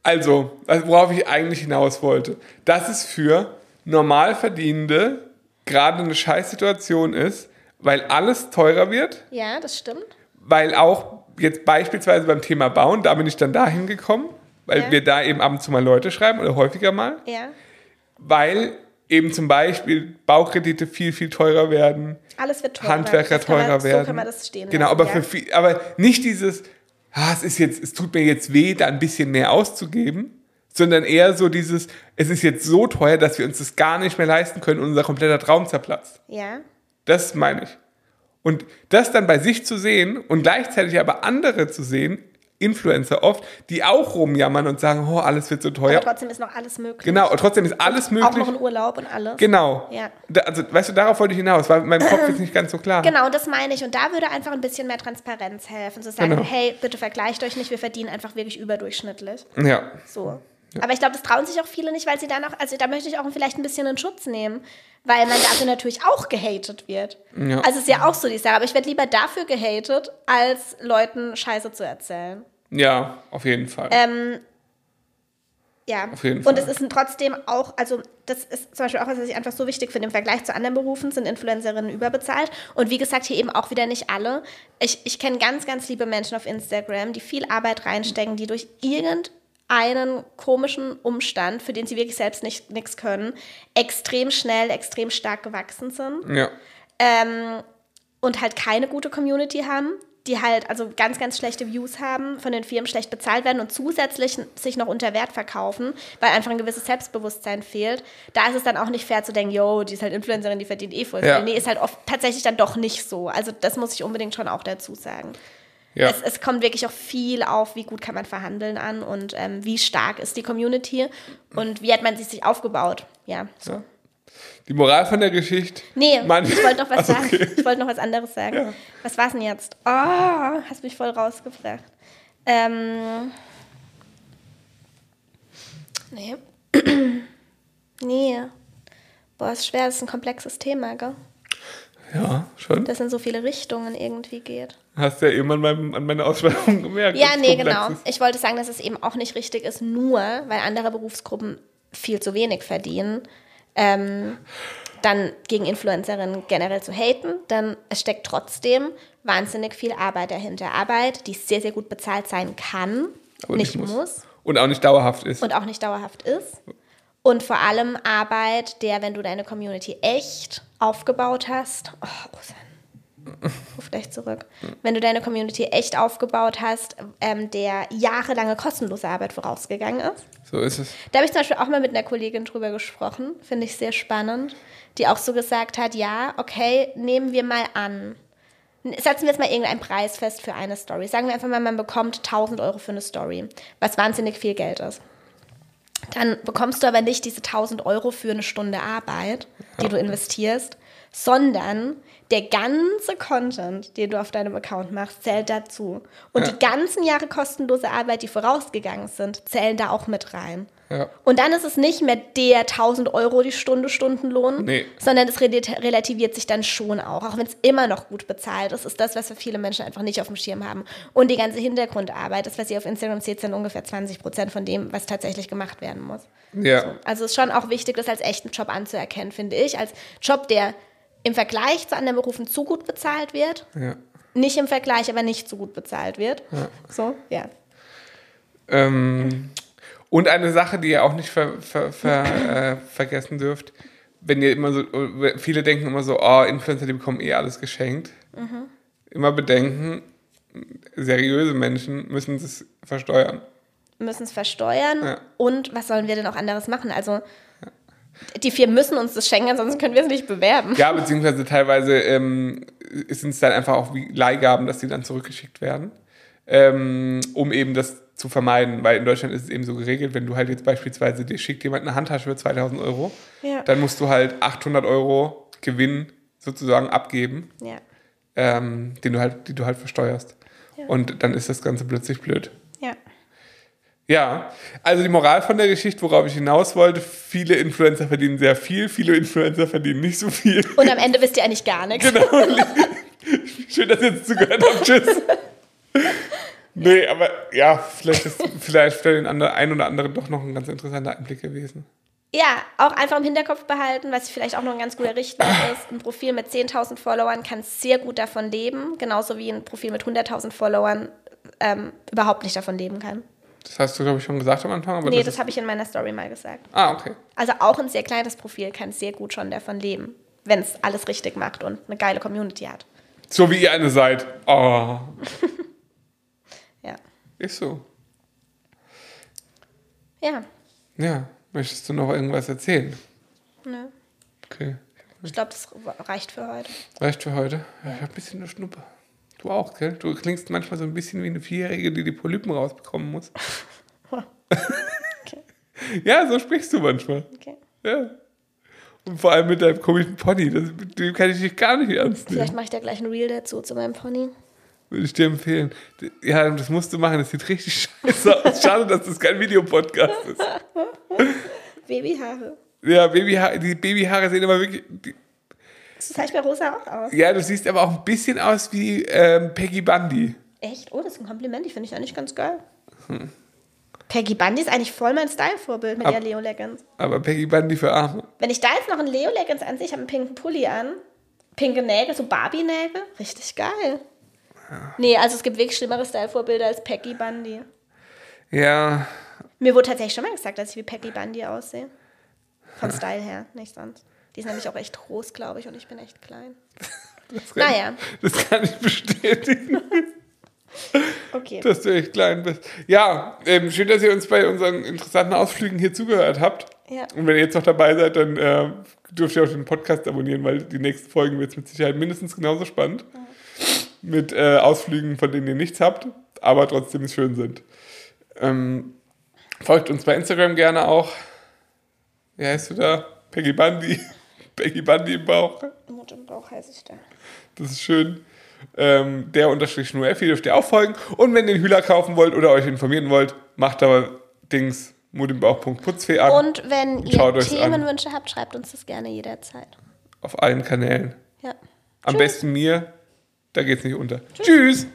[0.03, 5.29] Also, also, worauf ich eigentlich hinaus wollte, dass es für Normalverdienende
[5.65, 7.49] gerade eine Scheißsituation ist,
[7.79, 10.05] weil alles teurer wird, Ja, das stimmt.
[10.39, 14.29] weil auch jetzt beispielsweise beim Thema Bauen, da bin ich dann dahin gekommen,
[14.65, 14.91] weil Ja.
[14.91, 17.17] wir da eben ab und zu mal Leute schreiben oder häufiger mal.
[17.25, 17.49] Ja.
[18.19, 18.71] weil
[19.09, 22.15] eben zum Beispiel Baukredite viel, viel teurer werden.
[22.35, 22.93] Alles wird teurer.
[22.93, 23.99] Handwerker kann man- teurer werden.
[24.01, 25.11] So kann man das stehen Genau, lassen, aber ja.
[25.11, 26.63] für viel, aber nicht dieses,
[27.13, 31.03] ah, es ist jetzt, es tut mir jetzt weh, da ein bisschen mehr auszugeben, sondern
[31.03, 34.27] eher so dieses, es ist jetzt so teuer, dass wir uns das gar nicht mehr
[34.27, 36.19] leisten können und unser kompletter Traum zerplatzt.
[36.27, 36.57] Ja.
[37.07, 37.77] Das meine ich.
[38.43, 42.23] Und das dann bei sich zu sehen und gleichzeitig aber andere zu sehen,
[42.59, 45.97] Influencer oft, die auch rumjammern und sagen, oh, alles wird so teuer.
[45.97, 47.03] Aber trotzdem ist noch alles möglich.
[47.03, 48.37] Genau, und trotzdem ist alles Auch möglich.
[48.37, 49.37] noch ein Urlaub und alles.
[49.37, 49.87] Genau.
[49.91, 50.09] Ja.
[50.27, 52.79] Da, also, weißt du, darauf wollte ich hinaus, weil mein Kopf ist nicht ganz so
[52.79, 53.03] klar.
[53.03, 53.83] Genau, und das meine ich.
[53.83, 56.01] Und da würde einfach ein bisschen mehr Transparenz helfen.
[56.01, 56.43] Zu sagen, Genau.
[56.43, 59.45] hey, bitte vergleicht euch nicht, wir verdienen einfach wirklich überdurchschnittlich.
[59.57, 59.91] Ja.
[60.07, 60.39] So.
[60.81, 62.87] Aber ich glaube, das trauen sich auch viele nicht, weil sie dann auch, also da
[62.87, 64.61] möchte ich auch vielleicht ein bisschen in Schutz nehmen,
[65.03, 67.17] weil man dafür natürlich auch gehatet wird.
[67.35, 67.61] Ja.
[67.61, 68.55] Also ist ja auch so die Sache.
[68.55, 72.43] Aber ich werde lieber dafür gehatet, als Leuten Scheiße zu erzählen.
[72.69, 73.89] Ja, auf jeden Fall.
[73.91, 74.39] Ähm,
[75.89, 76.57] ja, Auf jeden und Fall.
[76.57, 79.67] es ist trotzdem auch, also das ist zum Beispiel auch was, was ich einfach so
[79.67, 80.07] wichtig finde.
[80.07, 82.51] Im Vergleich zu anderen Berufen sind Influencerinnen überbezahlt.
[82.75, 84.43] Und wie gesagt, hier eben auch wieder nicht alle.
[84.79, 88.67] Ich, ich kenne ganz, ganz liebe Menschen auf Instagram, die viel Arbeit reinstecken, die durch
[89.69, 93.33] irgendeinen komischen Umstand, für den sie wirklich selbst nicht nichts können,
[93.73, 96.49] extrem schnell, extrem stark gewachsen sind ja.
[96.99, 97.63] ähm,
[98.21, 99.93] und halt keine gute Community haben,
[100.27, 103.71] die halt also ganz, ganz schlechte Views haben, von den Firmen schlecht bezahlt werden und
[103.71, 108.03] zusätzlich sich noch unter Wert verkaufen, weil einfach ein gewisses Selbstbewusstsein fehlt.
[108.33, 110.65] Da ist es dann auch nicht fair zu denken, yo, die ist halt Influencerin, die
[110.65, 111.23] verdient eh voll.
[111.25, 111.39] Ja.
[111.39, 113.29] Nee, ist halt oft tatsächlich dann doch nicht so.
[113.29, 115.33] Also das muss ich unbedingt schon auch dazu sagen.
[115.97, 116.09] Ja.
[116.09, 119.63] Es, es kommt wirklich auch viel auf, wie gut kann man verhandeln an und ähm,
[119.65, 121.07] wie stark ist die Community
[121.55, 123.05] und wie hat man sie sich aufgebaut.
[123.25, 123.71] Ja, so.
[123.73, 123.83] Ja.
[124.67, 125.81] Die Moral von der Geschichte.
[125.95, 127.25] Nee, Mann- ich wollte noch was Ach, sagen.
[127.25, 127.49] okay.
[127.57, 128.55] Ich wollte noch was anderes sagen.
[128.55, 128.73] Ja.
[129.01, 129.75] Was war's denn jetzt?
[129.85, 131.83] Oh, hast mich voll rausgebracht.
[132.45, 133.31] Ähm.
[136.11, 136.35] Nee.
[138.01, 138.39] nee.
[139.37, 141.15] Boah, ist schwer, das ist ein komplexes Thema, gell?
[142.13, 142.85] Ja, schon.
[142.85, 144.77] Das in so viele Richtungen irgendwie geht.
[144.95, 147.17] Hast ja eben an, meinem, an meiner Ausschreibung gemerkt.
[147.17, 147.89] Ja, dass nee, genau.
[147.89, 148.07] ist.
[148.07, 151.59] Ich wollte sagen, dass es eben auch nicht richtig ist, nur weil andere Berufsgruppen
[151.91, 153.21] viel zu wenig verdienen,
[153.75, 154.37] ähm,
[155.01, 158.89] dann gegen Influencerinnen generell zu haten, denn es steckt trotzdem
[159.23, 160.71] wahnsinnig viel Arbeit dahinter.
[160.71, 163.09] Arbeit, die sehr, sehr gut bezahlt sein kann,
[163.43, 164.23] Aber nicht muss.
[164.43, 165.43] Und auch nicht dauerhaft ist.
[165.43, 166.61] und auch nicht dauerhaft ist.
[167.27, 173.43] Und vor allem Arbeit, der, wenn du deine Community echt aufgebaut hast, oh, Rosan,
[173.75, 174.45] ruf gleich zurück.
[174.81, 180.25] Wenn du deine Community echt aufgebaut hast, ähm, der jahrelange kostenlose Arbeit vorausgegangen ist.
[180.49, 180.93] so ist es.
[181.11, 183.91] Da habe ich zum Beispiel auch mal mit einer Kollegin drüber gesprochen, finde ich sehr
[183.91, 184.55] spannend,
[184.97, 188.15] die auch so gesagt hat, ja, okay, nehmen wir mal an.
[188.85, 191.09] Setzen wir jetzt mal irgendeinen Preis fest für eine Story.
[191.09, 193.49] Sagen wir einfach mal, man bekommt 1000 Euro für eine Story,
[193.81, 195.01] was wahnsinnig viel Geld ist.
[196.13, 199.47] Dann bekommst du aber nicht diese 1000 Euro für eine Stunde Arbeit,
[199.81, 200.77] die du investierst,
[201.11, 201.95] sondern
[202.31, 206.01] der ganze Content, den du auf deinem Account machst, zählt dazu.
[206.33, 206.51] Und Ja.
[206.51, 210.67] die ganzen Jahre kostenlose Arbeit, die vorausgegangen sind, zählen da auch mit rein.
[210.89, 211.09] Ja.
[211.25, 214.85] Und dann ist es nicht mehr der 1000 Euro die Stunde Stundenlohn, Nee.
[214.99, 218.71] sondern es rel- relativiert sich dann schon auch, auch wenn es immer noch gut bezahlt
[218.71, 220.85] ist, ist das, was für viele Menschen einfach nicht auf dem Schirm haben.
[221.13, 224.63] Und die ganze Hintergrundarbeit, das, was ihr auf Instagram seht, sind ungefähr 20 Prozent von
[224.63, 226.21] dem, was tatsächlich gemacht werden muss.
[226.53, 226.95] Ja.
[227.03, 230.47] Also es ist schon auch wichtig, das als echten Job anzuerkennen, finde ich, als Job,
[230.47, 230.73] der
[231.27, 233.95] im Vergleich zu anderen Berufen zu gut bezahlt wird, ja.
[234.33, 236.41] nicht im Vergleich, aber nicht so gut bezahlt wird.
[236.89, 237.49] So, ja.
[238.69, 239.51] Ähm,
[240.09, 243.73] und eine Sache, die ihr auch nicht ver, ver, ver, äh, vergessen dürft,
[244.21, 244.83] wenn ihr immer so,
[245.37, 248.11] viele denken immer so, oh, Influencer, die bekommen eh alles geschenkt.
[248.35, 248.63] Mhm.
[249.09, 250.01] Immer bedenken,
[250.95, 253.41] seriöse Menschen müssen das versteuern.
[253.99, 255.03] müssen es versteuern.
[255.03, 255.21] Ja.
[255.37, 256.91] Und was sollen wir denn auch anderes machen?
[256.91, 257.19] Also,
[258.43, 260.73] die Firmen müssen uns das schenken, sonst können wir es nicht bewerben.
[260.77, 262.65] Ja, beziehungsweise teilweise ähm,
[263.09, 265.91] sind es dann einfach auch wie Leihgaben, dass die dann zurückgeschickt werden,
[266.45, 268.83] ähm, um eben das zu vermeiden.
[268.83, 271.63] Weil in Deutschland ist es eben so geregelt, wenn du halt jetzt beispielsweise dir schickt
[271.63, 273.11] jemand eine Handtasche für 2000 Euro,
[273.41, 273.61] Ja.
[273.63, 276.07] dann musst du halt 800 Euro Gewinn
[276.39, 277.77] sozusagen abgeben, Ja.
[278.35, 280.35] ähm, den du halt, die du halt versteuerst.
[280.87, 282.51] Und dann ist das Ganze plötzlich blöd.
[284.07, 284.51] Ja.
[284.83, 288.87] Also die Moral von der Geschichte, worauf ich hinaus wollte, viele Influencer verdienen sehr viel,
[288.87, 290.65] viele Influencer verdienen nicht so viel.
[290.77, 292.07] Und am Ende wisst ihr eigentlich gar nichts.
[292.07, 292.25] Genau.
[293.69, 294.85] Schön, dass ihr jetzt zugehört habt.
[294.85, 295.21] Tschüss.
[296.73, 300.67] Nee, aber ja, vielleicht ist vielleicht für den einen oder anderen doch noch ein ganz
[300.67, 301.85] interessanter Einblick gewesen.
[302.33, 305.91] Ja, auch einfach im Hinterkopf behalten, was vielleicht auch noch ein ganz guter Richtwert ist.
[305.91, 310.03] Ein Profil mit 10.000 Followern kann sehr gut davon leben, genauso wie ein Profil mit
[310.03, 311.09] 100.000 Followern
[311.59, 313.23] ähm, überhaupt nicht davon leben kann.
[313.67, 314.95] Das hast du, glaube ich, schon gesagt am Anfang.
[314.95, 316.67] Aber nee, das das habe ich in meiner Story mal gesagt.
[316.71, 317.13] ah, okay.
[317.35, 320.15] Also auch ein sehr kleines Profil kann sehr gut schon davon leben,
[320.45, 322.85] wenn es alles richtig macht und eine geile Community hat.
[323.29, 324.25] So wie ihr eine seid.
[324.45, 324.99] Oh,
[326.81, 326.95] Ja.
[327.37, 327.81] ist so.
[330.23, 330.43] Ja.
[330.97, 332.97] Ja, möchtest du noch irgendwas erzählen?
[333.65, 333.87] Nö.
[334.45, 334.77] Okay.
[335.23, 335.67] Ich glaube, das
[336.07, 336.69] reicht für heute.
[337.01, 337.65] Reicht für heute?
[337.83, 338.81] Ja, ich habe ein bisschen eine Schnuppe.
[339.39, 339.93] Du auch, gell?
[339.93, 343.31] Du klingst manchmal so ein bisschen wie eine Vierjährige, die die Polypen rausbekommen muss.
[344.09, 344.23] Okay.
[346.03, 347.23] Ja, so sprichst du manchmal.
[347.35, 347.55] okay.
[347.85, 348.09] Ja.
[349.05, 350.49] Und vor allem mit deinem komischen Pony.
[350.49, 350.63] Das,
[350.97, 352.39] dem kann ich dich gar nicht ernst nehmen.
[352.39, 354.29] Vielleicht mache ich da gleich ein Reel dazu zu meinem Pony.
[354.89, 355.71] Würde ich dir empfehlen.
[356.23, 357.19] Ja, das musst du machen.
[357.19, 358.61] Das sieht richtig scheiße aus.
[358.61, 360.41] Schade, dass das kein Videopodcast ist.
[361.87, 362.57] Babyhaare.
[362.81, 364.83] Ja, Babyhaare, die Babyhaare sehen aber wirklich.
[364.89, 365.15] Die,
[365.97, 367.11] Das zeigt bei Rosa auch aus.
[367.13, 370.35] ja, du siehst aber auch ein bisschen aus wie ähm, Peggy Bundy.
[370.61, 370.91] Echt?
[370.91, 371.65] Oh, das ist ein Kompliment.
[371.65, 372.59] Die finde ich eigentlich ganz geil.
[374.09, 376.83] Peggy Bundy ist eigentlich voll mein Style-Vorbild mit Ab- der Leo Leggings.
[376.97, 378.23] Aber Peggy Bundy für Arme.
[378.39, 380.93] Wenn ich da jetzt noch einen Leo Leggings ansehe, ich habe einen pinken Pulli an,
[381.55, 383.99] pinke Nägel, so Barbie-Nägel, richtig geil.
[384.97, 387.61] Nee, also es gibt wirklich schlimmere Style-Vorbilder als Peggy Bundy.
[388.51, 389.07] Ja,
[389.59, 391.89] Mir wurde tatsächlich schon mal gesagt, dass ich wie Peggy Bundy aussehe.
[392.79, 394.05] Vom Style her, nicht sonst.
[394.37, 396.53] Die ist nämlich auch echt groß, glaube ich, und ich bin echt klein.
[397.33, 399.81] das kann, Naja, das kann ich bestätigen,
[401.33, 401.59] okay.
[401.61, 402.61] dass du echt klein bist.
[402.85, 406.67] Ja, ähm, schön, dass ihr uns bei unseren interessanten Ausflügen hier zugehört habt.
[406.87, 407.07] Ja.
[407.15, 408.69] Und wenn ihr jetzt noch dabei seid, dann äh,
[409.09, 412.35] dürft ihr auch den Podcast abonnieren, weil die nächsten Folgen wird es mit Sicherheit mindestens
[412.35, 413.05] genauso spannend.
[414.03, 416.07] Mit äh, Ausflügen, von denen ihr nichts habt,
[416.41, 417.63] aber trotzdem schön sind.
[418.39, 418.93] Ähm,
[419.61, 421.11] folgt uns bei Instagram gerne auch.
[422.35, 423.03] Wie heißt du da?
[423.31, 423.99] Peggy Bundy.
[424.57, 425.61] Peggy Bundy im Bauch.
[425.87, 426.95] Mut im Bauch heiße ich da.
[427.55, 428.25] Das ist schön.
[428.75, 430.95] Ähm, der unterstrich nur Effi dürft ihr auch folgen.
[431.15, 434.19] Und wenn ihr den Hühler kaufen wollt oder euch informieren wollt, macht aber
[434.51, 436.31] Dings mutimbauch.putzfee an.
[436.45, 437.71] Und wenn ihr Schaut euch's an.
[437.71, 439.77] Themenwünsche habt, schreibt uns das gerne jederzeit.
[440.21, 441.15] Auf allen Kanälen.
[441.43, 441.53] Ja.
[442.01, 442.93] Am besten mir.
[443.53, 444.21] Da geht's nicht unter.
[444.33, 444.87] Tschüss.